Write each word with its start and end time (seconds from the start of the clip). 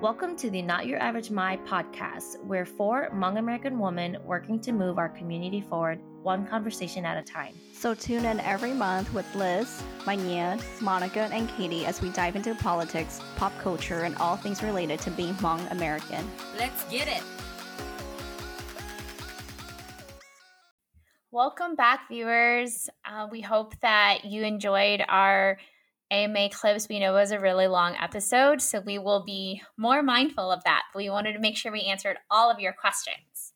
Welcome 0.00 0.34
to 0.36 0.48
the 0.48 0.62
Not 0.62 0.86
Your 0.86 0.98
Average 0.98 1.30
My 1.30 1.58
podcast. 1.58 2.42
We're 2.42 2.64
four 2.64 3.10
Hmong 3.12 3.36
American 3.38 3.78
women 3.78 4.16
working 4.24 4.58
to 4.60 4.72
move 4.72 4.96
our 4.96 5.10
community 5.10 5.60
forward 5.60 6.00
one 6.22 6.46
conversation 6.46 7.04
at 7.04 7.18
a 7.18 7.22
time. 7.22 7.52
So 7.74 7.92
tune 7.92 8.24
in 8.24 8.40
every 8.40 8.72
month 8.72 9.12
with 9.12 9.26
Liz, 9.34 9.82
my 10.06 10.16
Manya, 10.16 10.58
Monica, 10.80 11.28
and 11.30 11.50
Katie 11.50 11.84
as 11.84 12.00
we 12.00 12.08
dive 12.12 12.34
into 12.34 12.54
politics, 12.54 13.20
pop 13.36 13.52
culture, 13.58 14.04
and 14.04 14.16
all 14.16 14.38
things 14.38 14.62
related 14.62 15.00
to 15.00 15.10
being 15.10 15.34
Hmong 15.34 15.70
American. 15.70 16.26
Let's 16.56 16.82
get 16.84 17.06
it. 17.06 17.22
Welcome 21.30 21.74
back, 21.76 22.08
viewers. 22.08 22.88
Uh, 23.04 23.28
we 23.30 23.42
hope 23.42 23.78
that 23.80 24.24
you 24.24 24.44
enjoyed 24.44 25.04
our 25.10 25.58
AMA 26.10 26.50
clips. 26.50 26.88
We 26.88 26.98
know 26.98 27.12
was 27.12 27.30
a 27.30 27.40
really 27.40 27.66
long 27.66 27.94
episode, 28.00 28.60
so 28.60 28.80
we 28.80 28.98
will 28.98 29.24
be 29.24 29.62
more 29.76 30.02
mindful 30.02 30.50
of 30.50 30.64
that. 30.64 30.82
We 30.94 31.10
wanted 31.10 31.34
to 31.34 31.38
make 31.38 31.56
sure 31.56 31.72
we 31.72 31.82
answered 31.82 32.18
all 32.30 32.50
of 32.50 32.60
your 32.60 32.72
questions. 32.72 33.52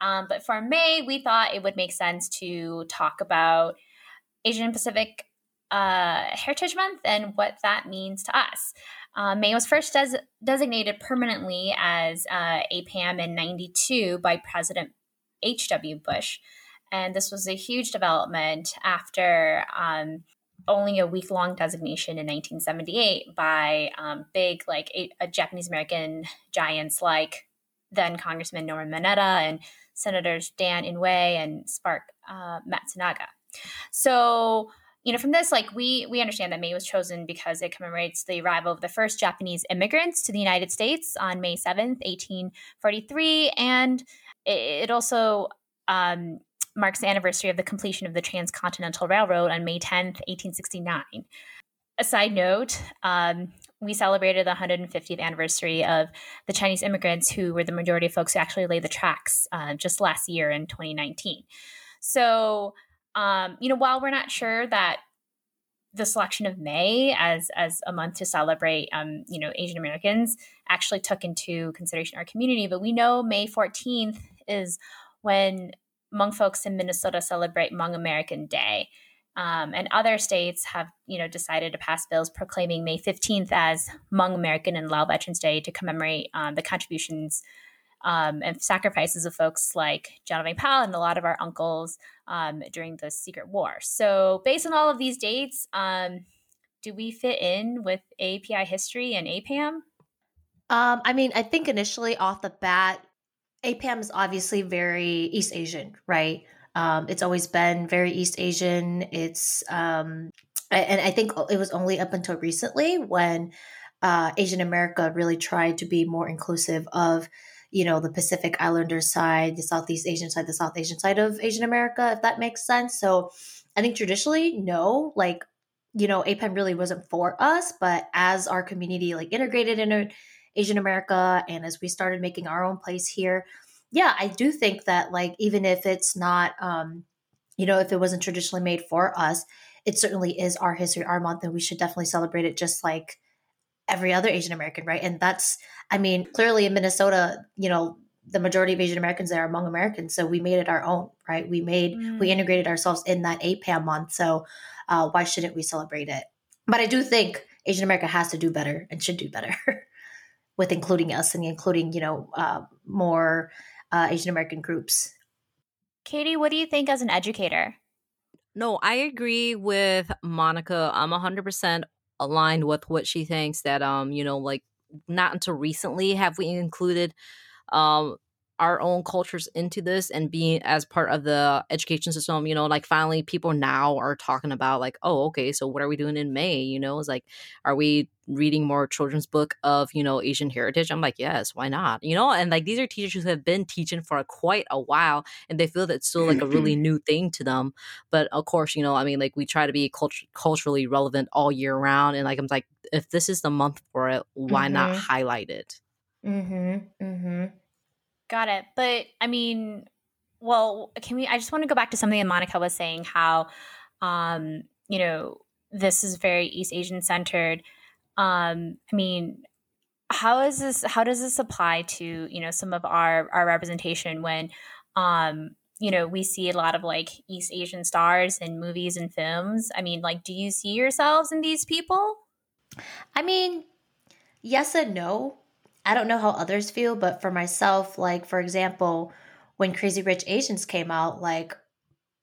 Um, 0.00 0.26
but 0.28 0.44
for 0.44 0.60
May, 0.60 1.02
we 1.06 1.22
thought 1.22 1.54
it 1.54 1.62
would 1.62 1.76
make 1.76 1.92
sense 1.92 2.28
to 2.40 2.84
talk 2.88 3.20
about 3.20 3.76
Asian 4.44 4.72
Pacific 4.72 5.24
uh, 5.70 6.24
Heritage 6.30 6.76
Month 6.76 7.00
and 7.04 7.32
what 7.36 7.58
that 7.62 7.88
means 7.88 8.22
to 8.24 8.36
us. 8.36 8.74
Uh, 9.16 9.34
May 9.34 9.54
was 9.54 9.66
first 9.66 9.92
des- 9.92 10.20
designated 10.42 11.00
permanently 11.00 11.74
as 11.78 12.26
uh, 12.30 12.60
APAM 12.72 13.22
in 13.22 13.34
92 13.34 14.18
by 14.18 14.36
President 14.36 14.90
H.W. 15.42 16.00
Bush. 16.04 16.38
And 16.92 17.14
this 17.14 17.30
was 17.30 17.48
a 17.48 17.54
huge 17.54 17.90
development 17.90 18.74
after 18.84 19.64
um, 19.76 20.24
only 20.66 20.98
a 20.98 21.06
week 21.06 21.30
long 21.30 21.54
designation 21.54 22.12
in 22.12 22.26
1978 22.26 23.34
by 23.34 23.90
um, 23.98 24.26
big, 24.32 24.64
like 24.66 24.90
a, 24.94 25.10
a 25.20 25.26
Japanese 25.26 25.68
American 25.68 26.24
giants 26.52 27.02
like 27.02 27.46
then 27.92 28.16
Congressman 28.16 28.66
Norman 28.66 28.90
Mineta 28.90 29.18
and 29.18 29.60
Senators 29.94 30.50
Dan 30.56 30.84
Inouye 30.84 31.36
and 31.36 31.68
Spark 31.68 32.02
uh, 32.28 32.60
Matsunaga. 32.68 33.26
So, 33.90 34.70
you 35.04 35.12
know, 35.12 35.18
from 35.18 35.30
this, 35.32 35.52
like 35.52 35.72
we 35.74 36.06
we 36.10 36.20
understand 36.20 36.52
that 36.52 36.60
May 36.60 36.74
was 36.74 36.84
chosen 36.84 37.26
because 37.26 37.62
it 37.62 37.74
commemorates 37.74 38.24
the 38.24 38.40
arrival 38.40 38.72
of 38.72 38.80
the 38.80 38.88
first 38.88 39.20
Japanese 39.20 39.64
immigrants 39.70 40.22
to 40.22 40.32
the 40.32 40.38
United 40.38 40.72
States 40.72 41.16
on 41.18 41.40
May 41.40 41.56
seventh, 41.56 41.98
eighteen 42.02 42.50
forty 42.80 43.02
three, 43.08 43.50
and 43.50 44.02
it, 44.44 44.84
it 44.84 44.90
also 44.90 45.48
um, 45.88 46.40
marks 46.76 47.00
the 47.00 47.08
anniversary 47.08 47.50
of 47.50 47.56
the 47.56 47.62
completion 47.62 48.06
of 48.06 48.14
the 48.14 48.20
Transcontinental 48.20 49.08
Railroad 49.08 49.50
on 49.50 49.64
May 49.64 49.78
10th, 49.78 50.20
1869. 50.26 51.02
A 51.96 52.04
side 52.04 52.32
note, 52.32 52.82
um, 53.04 53.52
we 53.80 53.94
celebrated 53.94 54.46
the 54.46 54.52
150th 54.52 55.20
anniversary 55.20 55.84
of 55.84 56.08
the 56.46 56.52
Chinese 56.52 56.82
immigrants 56.82 57.30
who 57.30 57.54
were 57.54 57.62
the 57.62 57.72
majority 57.72 58.06
of 58.06 58.12
folks 58.12 58.32
who 58.32 58.40
actually 58.40 58.66
laid 58.66 58.82
the 58.82 58.88
tracks 58.88 59.46
uh, 59.52 59.74
just 59.74 60.00
last 60.00 60.28
year 60.28 60.50
in 60.50 60.66
2019. 60.66 61.44
So, 62.00 62.74
um, 63.14 63.56
you 63.60 63.68
know, 63.68 63.76
while 63.76 64.00
we're 64.00 64.10
not 64.10 64.30
sure 64.30 64.66
that 64.66 64.98
the 65.92 66.04
selection 66.04 66.46
of 66.46 66.58
May 66.58 67.14
as 67.16 67.50
as 67.54 67.80
a 67.86 67.92
month 67.92 68.14
to 68.14 68.26
celebrate, 68.26 68.88
um, 68.92 69.24
you 69.28 69.38
know, 69.38 69.52
Asian 69.54 69.78
Americans 69.78 70.36
actually 70.68 70.98
took 70.98 71.22
into 71.22 71.70
consideration 71.72 72.18
our 72.18 72.24
community, 72.24 72.66
but 72.66 72.80
we 72.80 72.90
know 72.90 73.22
May 73.22 73.46
14th 73.46 74.18
is 74.48 74.78
when 75.22 75.70
Hmong 76.14 76.34
folks 76.34 76.64
in 76.66 76.76
Minnesota 76.76 77.20
celebrate 77.20 77.72
Hmong 77.72 77.94
American 77.94 78.46
Day. 78.46 78.88
Um, 79.36 79.74
and 79.74 79.88
other 79.90 80.16
states 80.18 80.64
have, 80.66 80.86
you 81.06 81.18
know, 81.18 81.26
decided 81.26 81.72
to 81.72 81.78
pass 81.78 82.06
bills 82.06 82.30
proclaiming 82.30 82.84
May 82.84 82.98
15th 82.98 83.48
as 83.50 83.88
Hmong 84.12 84.34
American 84.34 84.76
and 84.76 84.88
Lao 84.88 85.04
Veterans 85.04 85.40
Day 85.40 85.60
to 85.60 85.72
commemorate 85.72 86.28
um, 86.34 86.54
the 86.54 86.62
contributions 86.62 87.42
um, 88.04 88.42
and 88.44 88.62
sacrifices 88.62 89.24
of 89.24 89.34
folks 89.34 89.74
like 89.74 90.20
Vang 90.28 90.54
Pao 90.54 90.84
and 90.84 90.94
a 90.94 90.98
lot 90.98 91.18
of 91.18 91.24
our 91.24 91.36
uncles 91.40 91.98
um, 92.28 92.62
during 92.72 92.96
the 92.98 93.10
Secret 93.10 93.48
War. 93.48 93.78
So, 93.80 94.42
based 94.44 94.66
on 94.66 94.74
all 94.74 94.90
of 94.90 94.98
these 94.98 95.16
dates, 95.16 95.66
um, 95.72 96.26
do 96.82 96.92
we 96.92 97.10
fit 97.10 97.40
in 97.40 97.82
with 97.82 98.00
API 98.20 98.64
history 98.66 99.14
and 99.14 99.26
APAM? 99.26 99.80
Um, 100.70 101.00
I 101.04 101.12
mean, 101.14 101.32
I 101.34 101.42
think 101.42 101.66
initially 101.66 102.16
off 102.16 102.42
the 102.42 102.50
bat, 102.50 103.04
APAM 103.64 104.00
is 104.00 104.10
obviously 104.12 104.62
very 104.62 105.06
East 105.08 105.54
Asian, 105.54 105.96
right? 106.06 106.42
Um, 106.74 107.06
it's 107.08 107.22
always 107.22 107.46
been 107.46 107.88
very 107.88 108.12
East 108.12 108.34
Asian. 108.38 109.06
It's 109.12 109.64
um, 109.68 110.30
and 110.70 111.00
I 111.00 111.10
think 111.10 111.32
it 111.50 111.58
was 111.58 111.70
only 111.70 112.00
up 112.00 112.12
until 112.12 112.36
recently 112.36 112.98
when 112.98 113.52
uh, 114.02 114.32
Asian 114.36 114.60
America 114.60 115.12
really 115.14 115.36
tried 115.36 115.78
to 115.78 115.86
be 115.86 116.04
more 116.04 116.28
inclusive 116.28 116.86
of, 116.92 117.28
you 117.70 117.84
know, 117.84 118.00
the 118.00 118.12
Pacific 118.12 118.56
Islander 118.60 119.00
side, 119.00 119.56
the 119.56 119.62
Southeast 119.62 120.06
Asian 120.06 120.30
side, 120.30 120.46
the 120.46 120.52
South 120.52 120.76
Asian 120.76 120.98
side 120.98 121.18
of 121.18 121.38
Asian 121.40 121.64
America, 121.64 122.12
if 122.12 122.22
that 122.22 122.38
makes 122.38 122.66
sense. 122.66 122.98
So 122.98 123.30
I 123.76 123.82
think 123.82 123.96
traditionally, 123.96 124.58
no, 124.58 125.12
like, 125.16 125.44
you 125.94 126.08
know, 126.08 126.22
APAM 126.22 126.56
really 126.56 126.74
wasn't 126.74 127.08
for 127.08 127.36
us, 127.40 127.72
but 127.80 128.08
as 128.12 128.48
our 128.48 128.62
community 128.62 129.14
like 129.14 129.32
integrated 129.32 129.78
into 129.78 130.08
Asian 130.56 130.78
America 130.78 131.44
and 131.48 131.64
as 131.64 131.80
we 131.80 131.88
started 131.88 132.20
making 132.20 132.46
our 132.46 132.64
own 132.64 132.78
place 132.78 133.06
here, 133.08 133.44
yeah, 133.90 134.14
I 134.18 134.28
do 134.28 134.50
think 134.52 134.84
that 134.84 135.12
like 135.12 135.34
even 135.38 135.64
if 135.64 135.86
it's 135.86 136.16
not 136.16 136.52
um 136.60 137.04
you 137.56 137.66
know, 137.66 137.78
if 137.78 137.92
it 137.92 138.00
wasn't 138.00 138.22
traditionally 138.22 138.64
made 138.64 138.82
for 138.90 139.16
us, 139.18 139.44
it 139.84 139.96
certainly 139.98 140.38
is 140.38 140.56
our 140.56 140.74
history, 140.74 141.04
our 141.04 141.20
month, 141.20 141.44
and 141.44 141.54
we 141.54 141.60
should 141.60 141.78
definitely 141.78 142.06
celebrate 142.06 142.44
it 142.44 142.56
just 142.56 142.82
like 142.82 143.18
every 143.86 144.12
other 144.12 144.28
Asian 144.28 144.52
American, 144.52 144.84
right? 144.84 145.02
And 145.02 145.20
that's 145.20 145.58
I 145.90 145.98
mean, 145.98 146.26
clearly 146.32 146.66
in 146.66 146.74
Minnesota, 146.74 147.44
you 147.56 147.68
know, 147.68 147.98
the 148.26 148.40
majority 148.40 148.72
of 148.72 148.80
Asian 148.80 148.98
Americans 148.98 149.30
there 149.30 149.44
are 149.44 149.48
Hmong 149.48 149.68
Americans, 149.68 150.14
so 150.14 150.26
we 150.26 150.40
made 150.40 150.58
it 150.58 150.68
our 150.68 150.82
own, 150.82 151.10
right? 151.28 151.48
We 151.48 151.60
made 151.60 151.96
mm. 151.96 152.18
we 152.18 152.30
integrated 152.30 152.66
ourselves 152.66 153.02
in 153.06 153.22
that 153.22 153.42
APAM 153.42 153.84
month, 153.84 154.12
so 154.12 154.46
uh, 154.88 155.08
why 155.10 155.24
shouldn't 155.24 155.56
we 155.56 155.62
celebrate 155.62 156.08
it? 156.08 156.24
But 156.66 156.80
I 156.80 156.86
do 156.86 157.02
think 157.02 157.44
Asian 157.66 157.84
America 157.84 158.06
has 158.06 158.28
to 158.28 158.38
do 158.38 158.50
better 158.50 158.86
and 158.90 159.02
should 159.02 159.18
do 159.18 159.28
better. 159.28 159.54
with 160.56 160.72
including 160.72 161.12
us 161.12 161.34
and 161.34 161.44
including 161.44 161.92
you 161.92 162.00
know 162.00 162.28
uh, 162.34 162.62
more 162.86 163.50
uh, 163.92 164.08
Asian 164.10 164.30
American 164.30 164.60
groups. 164.60 165.12
Katie, 166.04 166.36
what 166.36 166.50
do 166.50 166.56
you 166.56 166.66
think 166.66 166.88
as 166.88 167.00
an 167.00 167.10
educator? 167.10 167.76
No, 168.54 168.78
I 168.82 168.94
agree 168.94 169.54
with 169.54 170.12
Monica. 170.22 170.90
I'm 170.94 171.10
100% 171.10 171.84
aligned 172.20 172.64
with 172.64 172.88
what 172.88 173.06
she 173.06 173.24
thinks 173.24 173.62
that 173.62 173.82
um 173.82 174.12
you 174.12 174.22
know 174.22 174.38
like 174.38 174.62
not 175.08 175.32
until 175.32 175.54
recently 175.54 176.14
have 176.14 176.38
we 176.38 176.46
included 176.48 177.12
um 177.72 178.16
our 178.60 178.80
own 178.80 179.02
cultures 179.02 179.48
into 179.54 179.82
this 179.82 180.10
and 180.10 180.30
being 180.30 180.62
as 180.62 180.84
part 180.84 181.10
of 181.10 181.24
the 181.24 181.64
education 181.70 182.12
system 182.12 182.46
you 182.46 182.54
know 182.54 182.66
like 182.66 182.86
finally 182.86 183.22
people 183.22 183.52
now 183.52 183.96
are 183.96 184.14
talking 184.14 184.52
about 184.52 184.80
like 184.80 184.96
oh 185.02 185.24
okay 185.24 185.50
so 185.50 185.66
what 185.66 185.82
are 185.82 185.88
we 185.88 185.96
doing 185.96 186.16
in 186.16 186.32
may? 186.32 186.60
You 186.60 186.78
know 186.78 186.98
it's 186.98 187.08
like 187.08 187.24
are 187.64 187.74
we 187.74 188.08
reading 188.26 188.64
more 188.64 188.86
children's 188.86 189.26
book 189.26 189.54
of 189.64 189.90
you 189.92 190.04
know 190.04 190.22
asian 190.22 190.50
heritage? 190.50 190.90
I'm 190.90 191.00
like 191.00 191.18
yes 191.18 191.54
why 191.54 191.68
not? 191.68 192.02
You 192.04 192.14
know 192.14 192.30
and 192.30 192.50
like 192.50 192.64
these 192.64 192.78
are 192.78 192.86
teachers 192.86 193.24
who 193.24 193.28
have 193.30 193.44
been 193.44 193.64
teaching 193.64 194.02
for 194.02 194.22
quite 194.24 194.66
a 194.70 194.80
while 194.80 195.24
and 195.48 195.58
they 195.58 195.66
feel 195.66 195.86
that 195.88 195.94
it's 195.94 196.08
still 196.08 196.26
like 196.26 196.40
a 196.40 196.46
really 196.46 196.76
new 196.86 196.98
thing 196.98 197.30
to 197.32 197.44
them. 197.44 197.74
But 198.10 198.28
of 198.30 198.44
course 198.44 198.76
you 198.76 198.82
know 198.82 198.94
i 198.94 199.04
mean 199.04 199.18
like 199.18 199.36
we 199.36 199.46
try 199.46 199.66
to 199.66 199.72
be 199.72 199.88
cult- 199.88 200.12
culturally 200.34 200.86
relevant 200.86 201.28
all 201.32 201.50
year 201.50 201.76
round 201.76 202.16
and 202.16 202.24
like 202.24 202.38
i'm 202.38 202.46
like 202.50 202.66
if 202.92 203.08
this 203.10 203.28
is 203.28 203.40
the 203.40 203.50
month 203.50 203.82
for 203.92 204.10
it 204.10 204.22
why 204.34 204.66
mm-hmm. 204.66 204.74
not 204.74 204.96
highlight 204.96 205.50
it? 205.50 205.80
Mm-hmm 206.24 207.04
mm-hmm 207.04 207.44
Got 208.34 208.48
it. 208.48 208.64
But 208.74 209.06
I 209.20 209.28
mean, 209.28 209.84
well, 210.40 210.90
can 211.00 211.16
we? 211.16 211.24
I 211.24 211.38
just 211.38 211.52
want 211.52 211.62
to 211.62 211.68
go 211.68 211.76
back 211.76 211.92
to 211.92 211.96
something 211.96 212.18
that 212.18 212.26
Monica 212.26 212.58
was 212.58 212.74
saying 212.74 213.04
how, 213.04 213.46
um, 214.02 214.64
you 214.88 214.98
know, 214.98 215.38
this 215.70 216.02
is 216.02 216.16
very 216.16 216.46
East 216.46 216.72
Asian 216.72 217.00
centered. 217.00 217.62
Um, 218.16 218.78
I 218.92 218.96
mean, 218.96 219.44
how 220.10 220.40
is 220.40 220.58
this? 220.58 220.82
How 220.82 221.04
does 221.04 221.20
this 221.20 221.38
apply 221.38 221.82
to 221.82 222.26
you 222.28 222.40
know 222.40 222.50
some 222.50 222.72
of 222.72 222.84
our 222.84 223.30
our 223.32 223.46
representation 223.46 224.20
when, 224.20 224.50
um, 224.96 225.50
you 225.78 225.92
know, 225.92 226.08
we 226.08 226.24
see 226.24 226.50
a 226.50 226.56
lot 226.56 226.74
of 226.74 226.82
like 226.82 227.10
East 227.28 227.52
Asian 227.54 227.84
stars 227.84 228.38
in 228.38 228.58
movies 228.58 228.96
and 228.96 229.14
films? 229.14 229.70
I 229.76 229.80
mean, 229.80 230.00
like, 230.00 230.24
do 230.24 230.32
you 230.32 230.50
see 230.50 230.72
yourselves 230.72 231.30
in 231.30 231.40
these 231.40 231.64
people? 231.64 232.16
I 233.14 233.22
mean, 233.22 233.62
yes 234.42 234.74
and 234.74 234.92
no. 234.92 235.38
I 235.84 235.94
don't 235.94 236.08
know 236.08 236.18
how 236.18 236.30
others 236.30 236.70
feel, 236.70 236.96
but 236.96 237.20
for 237.20 237.30
myself, 237.30 237.98
like 237.98 238.26
for 238.26 238.40
example, 238.40 239.12
when 239.56 239.74
Crazy 239.74 240.02
Rich 240.02 240.24
Asians 240.26 240.64
came 240.64 240.90
out, 240.90 241.20
like 241.20 241.54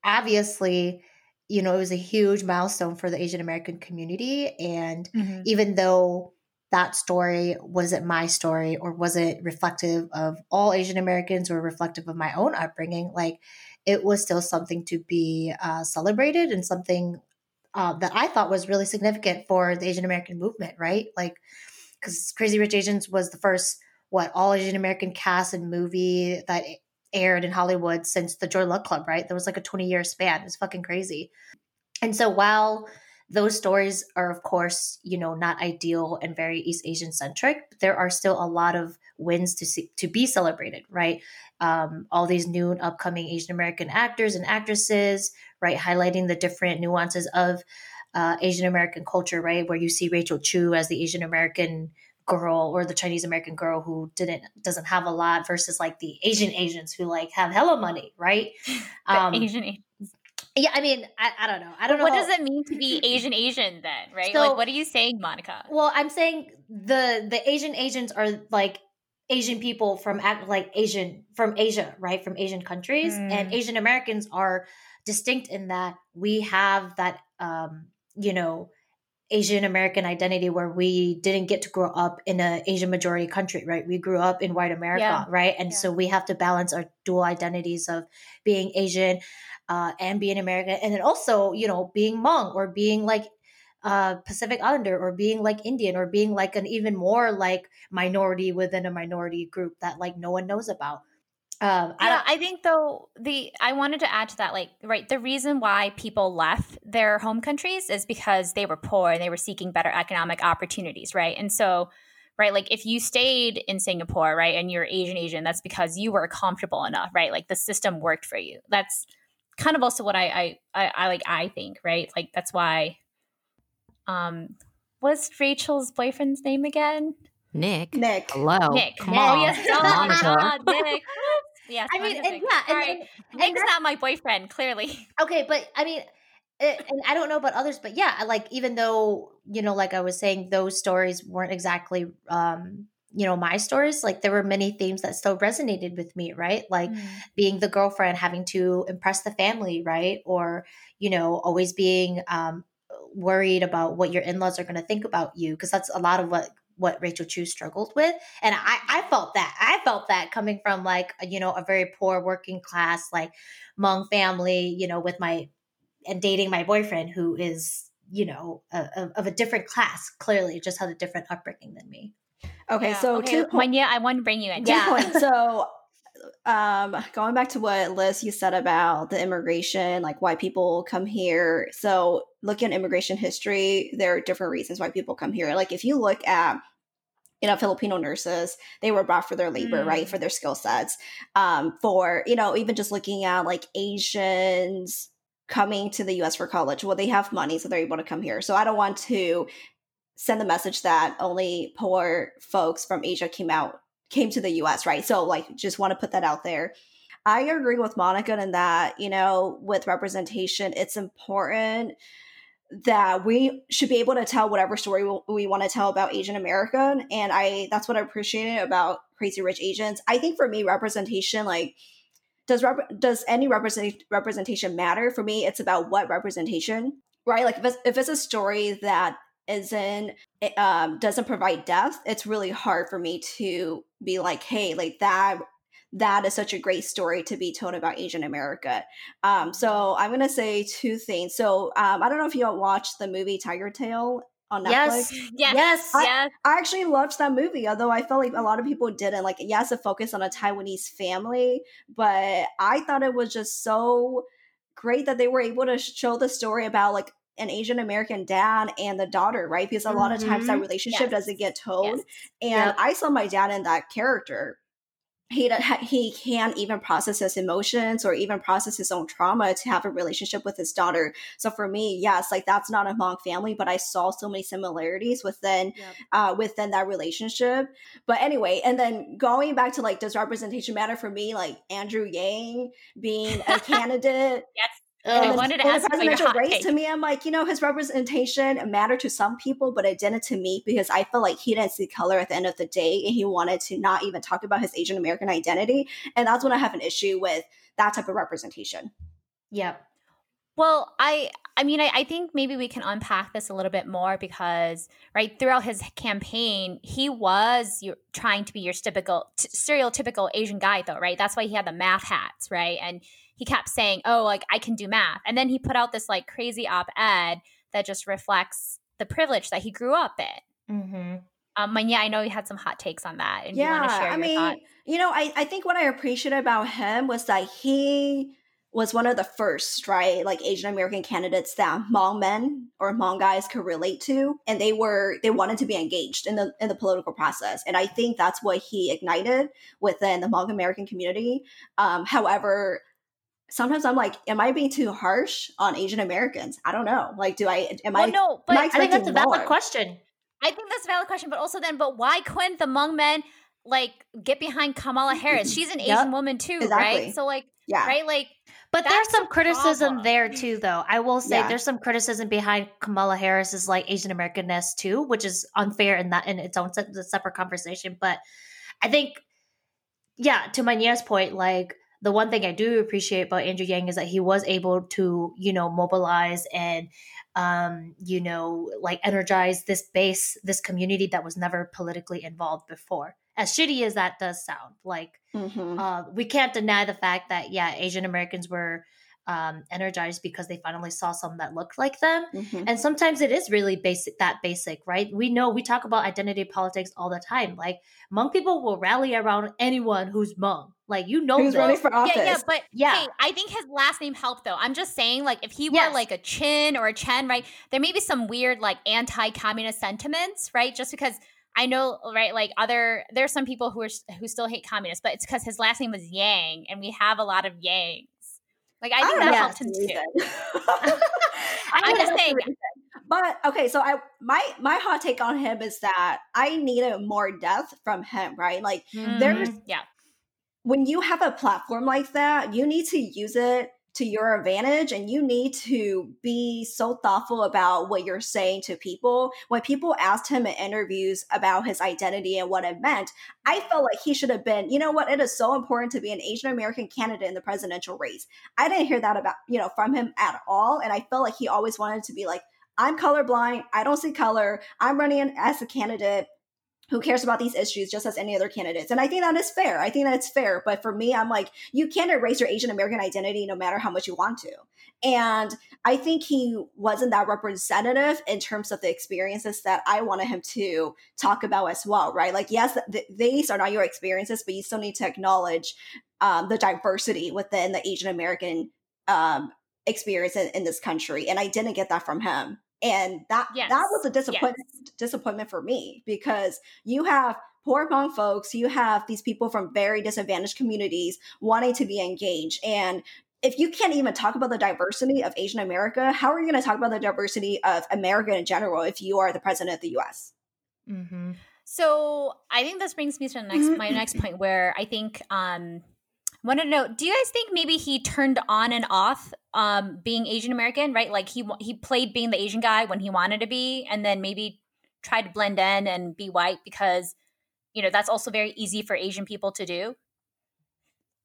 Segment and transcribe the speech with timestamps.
[0.04, 1.02] obviously,
[1.48, 4.48] you know, it was a huge milestone for the Asian American community.
[4.58, 5.42] And mm-hmm.
[5.44, 6.32] even though
[6.72, 12.16] that story wasn't my story or wasn't reflective of all Asian Americans or reflective of
[12.16, 13.38] my own upbringing, like
[13.84, 17.20] it was still something to be uh, celebrated and something
[17.74, 21.06] uh, that I thought was really significant for the Asian American movement, right?
[21.16, 21.36] Like
[22.02, 23.78] because Crazy Rich Asians was the first
[24.10, 26.64] what all Asian American cast and movie that
[27.14, 29.26] aired in Hollywood since the Joy Luck Club, right?
[29.26, 30.40] There was like a 20 year span.
[30.40, 31.30] It was fucking crazy.
[32.02, 32.88] And so while
[33.32, 37.96] those stories are of course you know not ideal and very east asian centric there
[37.96, 41.22] are still a lot of wins to see, to be celebrated right
[41.60, 46.80] um, all these new and upcoming asian american actors and actresses right highlighting the different
[46.80, 47.62] nuances of
[48.14, 51.90] uh, asian american culture right where you see rachel chu as the asian american
[52.26, 56.18] girl or the chinese american girl who didn't doesn't have a lot versus like the
[56.22, 58.50] asian asians who like have hella money right
[59.06, 59.78] um, asian
[60.54, 61.72] yeah, I mean, I, I don't know.
[61.80, 62.04] I don't know.
[62.04, 64.34] What does it mean to be Asian Asian then, right?
[64.34, 65.64] So, like, what are you saying, Monica?
[65.70, 68.78] Well, I'm saying the the Asian Asians are like
[69.30, 72.22] Asian people from like Asian from Asia, right?
[72.22, 73.32] From Asian countries, mm.
[73.32, 74.66] and Asian Americans are
[75.06, 77.86] distinct in that we have that, um,
[78.16, 78.70] you know,
[79.30, 83.64] Asian American identity where we didn't get to grow up in an Asian majority country,
[83.66, 83.86] right?
[83.86, 85.24] We grew up in white America, yeah.
[85.28, 85.54] right?
[85.58, 85.76] And yeah.
[85.76, 88.04] so we have to balance our dual identities of
[88.44, 89.20] being Asian
[89.68, 93.24] uh, and being American, and then also you know being Hmong or being like
[93.82, 98.52] uh, Pacific Islander or being like Indian or being like an even more like minority
[98.52, 101.02] within a minority group that like no one knows about.
[101.62, 105.08] Um, I yeah, I think though the I wanted to add to that, like, right,
[105.08, 109.30] the reason why people left their home countries is because they were poor and they
[109.30, 111.36] were seeking better economic opportunities, right?
[111.38, 111.90] And so,
[112.36, 116.10] right, like if you stayed in Singapore, right, and you're Asian Asian, that's because you
[116.10, 117.30] were comfortable enough, right?
[117.30, 118.58] Like the system worked for you.
[118.68, 119.06] That's
[119.56, 122.10] kind of also what I, I I, I like I think, right?
[122.16, 122.96] Like that's why
[124.08, 124.56] um
[125.00, 127.14] was Rachel's boyfriend's name again?
[127.54, 127.94] Nick.
[127.94, 128.30] Nick.
[128.32, 128.58] Hello.
[128.72, 128.96] Nick.
[128.96, 129.20] Come Nick.
[129.20, 129.38] on.
[129.38, 129.66] Oh, yes.
[129.70, 131.02] Oh, Nick.
[131.72, 131.88] Yes.
[131.94, 132.62] I mean, and, yeah.
[132.68, 132.98] And, right.
[133.32, 135.08] and, Nick's not my boyfriend, clearly.
[135.20, 136.02] Okay, but I mean,
[136.60, 139.94] it, and I don't know about others, but yeah, like even though you know, like
[139.94, 144.42] I was saying, those stories weren't exactly um you know my stories like there were
[144.42, 146.98] many themes that still resonated with me right like mm.
[147.36, 150.64] being the girlfriend having to impress the family right or
[150.98, 152.64] you know always being um
[153.14, 156.20] worried about what your in-laws are going to think about you because that's a lot
[156.20, 160.30] of what what Rachel Chu struggled with and I I felt that I felt that
[160.30, 163.32] coming from like you know a very poor working class like
[163.78, 165.48] Hmong family you know with my
[166.06, 170.60] and dating my boyfriend who is you know a, a, of a different class clearly
[170.60, 172.12] just had a different upbringing than me
[172.70, 173.00] Okay, yeah.
[173.00, 173.74] so okay, two points.
[173.74, 174.64] Yeah, I want to bring you in.
[174.64, 174.88] Two yeah.
[174.88, 175.20] points.
[175.32, 175.66] So,
[176.46, 181.06] um, going back to what Liz you said about the immigration, like why people come
[181.06, 181.68] here.
[181.72, 185.54] So, looking at immigration history, there are different reasons why people come here.
[185.54, 186.60] Like if you look at
[187.40, 189.84] you know filipino nurses they were brought for their labor mm.
[189.84, 190.96] right for their skill sets
[191.34, 195.08] um, for you know even just looking at like asians
[195.48, 198.22] coming to the us for college well they have money so they're able to come
[198.22, 199.48] here so i don't want to
[200.22, 204.86] send the message that only poor folks from Asia came out came to the US,
[204.86, 205.04] right?
[205.04, 206.74] So like just want to put that out there.
[207.24, 211.94] I agree with Monica in that, you know, with representation, it's important
[212.84, 216.14] that we should be able to tell whatever story we, we want to tell about
[216.14, 217.06] Asian American.
[217.10, 220.00] And I that's what I appreciated about Crazy Rich Asians.
[220.08, 221.74] I think for me, representation, like
[222.46, 225.10] does rep- does any represent- representation matter?
[225.10, 227.44] For me, it's about what representation, right?
[227.44, 229.16] Like if it's, if it's a story that
[229.48, 234.74] isn't it um, doesn't provide depth it's really hard for me to be like hey
[234.74, 235.40] like that
[235.92, 238.84] that is such a great story to be told about asian america
[239.22, 242.58] um, so i'm gonna say two things so um, i don't know if you all
[242.58, 244.22] watched the movie Tigertail
[244.52, 245.10] on Netflix.
[245.12, 245.94] Yes, yes, yes.
[245.94, 246.30] I, yes.
[246.44, 249.24] I actually loved that movie, although I felt like a lot of people didn't.
[249.24, 251.62] Like, yes, it focused on a Taiwanese family,
[251.96, 254.24] but I thought it was just so
[254.76, 258.70] great that they were able to show the story about like an Asian American dad
[258.78, 259.68] and the daughter, right?
[259.68, 259.98] Because a mm-hmm.
[259.98, 260.62] lot of times that mm-hmm.
[260.62, 261.10] relationship yes.
[261.10, 261.86] doesn't get told.
[261.86, 262.04] Yes.
[262.42, 262.76] And yep.
[262.78, 264.58] I saw my dad in that character.
[265.32, 269.84] He he can't even process his emotions or even process his own trauma to have
[269.84, 271.14] a relationship with his daughter.
[271.38, 274.42] So for me, yes, like that's not a Hmong family, but I saw so many
[274.42, 275.94] similarities within yep.
[276.12, 277.68] uh, within that relationship.
[278.06, 281.34] But anyway, and then going back to like, does representation matter for me?
[281.34, 284.44] Like Andrew Yang being a candidate.
[284.56, 286.62] yes and I wanted to ask the presidential race take.
[286.62, 290.22] to me, I'm like, you know, his representation mattered to some people, but it didn't
[290.24, 292.66] to me because I felt like he didn't see color at the end of the
[292.66, 296.44] day, and he wanted to not even talk about his Asian American identity, and that's
[296.44, 297.44] when I have an issue with
[297.78, 298.92] that type of representation.
[299.50, 299.82] Yep.
[300.56, 303.86] Well, I I mean, I, I, think maybe we can unpack this a little bit
[303.86, 309.48] more because, right, throughout his campaign, he was your, trying to be your typical, t-
[309.48, 311.18] stereotypical Asian guy, though, right?
[311.18, 312.78] That's why he had the math hats, right?
[312.80, 313.02] And
[313.34, 316.08] he kept saying, "Oh, like I can do math," and then he put out this
[316.08, 317.40] like crazy op-ed
[317.72, 320.76] that just reflects the privilege that he grew up in.
[320.76, 321.16] Mm-hmm.
[321.56, 323.80] Um, and yeah, I know you had some hot takes on that, and yeah, you
[323.80, 324.60] want to share I mean, thoughts.
[324.86, 328.34] You know, I, I think what I appreciate about him was that he
[328.72, 333.20] was one of the first, right, like Asian American candidates that Hmong men or Hmong
[333.20, 336.68] guys could relate to, and they were they wanted to be engaged in the in
[336.68, 341.42] the political process, and I think that's what he ignited within the Hmong American community.
[341.76, 342.80] Um, however,
[343.52, 346.58] sometimes I'm like, am I being too harsh on Asian Americans?
[346.64, 347.12] I don't know.
[347.18, 348.06] Like, do I am well, I?
[348.06, 349.46] No, but I, I think that's a valid more?
[349.46, 349.98] question.
[350.42, 353.22] I think that's a valid question, but also then, but why couldn't the Hmong men
[353.64, 353.92] like
[354.24, 355.52] get behind Kamala Harris?
[355.52, 357.04] She's an Asian yep, woman too, exactly.
[357.04, 357.14] right?
[357.14, 358.28] So like, yeah, right, like.
[358.72, 360.02] But there's some criticism problem.
[360.02, 360.82] there too, though.
[360.88, 361.48] I will say yeah.
[361.48, 366.26] there's some criticism behind Kamala Harris's like Asian Americanness too, which is unfair in that
[366.26, 367.98] in its own se- separate conversation.
[368.00, 368.18] But
[368.82, 369.12] I think,
[370.16, 373.94] yeah, to Mania's point, like the one thing I do appreciate about Andrew Yang is
[373.94, 376.88] that he was able to, you know, mobilize and
[377.34, 383.16] um, you know, like energize this base, this community that was never politically involved before.
[383.36, 385.78] As shitty as that does sound, like mm-hmm.
[385.78, 388.84] uh, we can't deny the fact that yeah, Asian Americans were
[389.26, 392.26] um, energized because they finally saw some that looked like them.
[392.34, 392.64] Mm-hmm.
[392.66, 395.08] And sometimes it is really basic, that basic, right?
[395.12, 397.54] We know we talk about identity politics all the time.
[397.56, 397.78] Like
[398.12, 400.72] Hmong people will rally around anyone who's Hmong.
[400.88, 402.16] Like you know, who's running for office.
[402.16, 404.56] Yeah, yeah, but yeah, hey, I think his last name helped though.
[404.58, 405.94] I'm just saying, like, if he were yes.
[405.94, 407.46] like a Chin or a Chen, right?
[407.70, 410.74] There may be some weird like anti-communist sentiments, right?
[410.74, 411.14] Just because.
[411.54, 412.32] I know, right?
[412.32, 413.88] Like other, there's some people who are
[414.18, 417.18] who still hate communists, but it's because his last name was Yang, and we have
[417.18, 418.06] a lot of Yang
[418.82, 419.88] like I think I that helped him too.
[421.72, 422.36] I'm just saying.
[423.08, 427.30] But okay, so I my my hot take on him is that I needed more
[427.36, 428.62] depth from him, right?
[428.62, 429.18] Like mm-hmm.
[429.18, 429.80] there's yeah.
[430.64, 434.92] When you have a platform like that, you need to use it to your advantage
[434.92, 439.30] and you need to be so thoughtful about what you're saying to people.
[439.48, 443.10] When people asked him in interviews about his identity and what it meant,
[443.46, 446.00] I felt like he should have been, you know what, it is so important to
[446.00, 448.26] be an Asian American candidate in the presidential race.
[448.56, 450.80] I didn't hear that about, you know, from him at all.
[450.80, 452.42] And I felt like he always wanted to be like,
[452.78, 453.64] I'm colorblind.
[453.74, 454.62] I don't see color.
[454.80, 456.26] I'm running as a candidate
[456.92, 458.90] who cares about these issues just as any other candidates.
[458.90, 459.80] And I think that is fair.
[459.80, 460.62] I think that's fair.
[460.62, 463.90] But for me, I'm like, you can't erase your Asian American identity no matter how
[463.90, 464.52] much you want to.
[465.02, 465.56] And
[465.86, 470.42] I think he wasn't that representative in terms of the experiences that I wanted him
[470.50, 472.34] to talk about as well, right?
[472.34, 475.74] Like, yes, th- these are not your experiences, but you still need to acknowledge
[476.20, 478.70] um, the diversity within the Asian American
[479.08, 479.50] um,
[479.86, 481.30] experience in, in this country.
[481.30, 483.68] And I didn't get that from him and that yes.
[483.70, 484.92] that was a disappointment yes.
[484.98, 490.02] disappointment for me because you have poor Hmong folks you have these people from very
[490.02, 493.02] disadvantaged communities wanting to be engaged and
[493.42, 496.60] if you can't even talk about the diversity of asian america how are you going
[496.60, 499.80] to talk about the diversity of america in general if you are the president of
[499.80, 500.32] the us
[500.90, 501.32] mm-hmm.
[501.64, 505.22] so i think this brings me to the next my next point where i think
[505.30, 505.82] um
[506.44, 510.26] want to know do you guys think maybe he turned on and off um being
[510.26, 511.10] asian american right?
[511.10, 514.20] Like he he played being the asian guy when he wanted to be and then
[514.20, 514.60] maybe
[515.02, 517.14] tried to blend in and be white because
[517.72, 519.96] you know that's also very easy for asian people to do?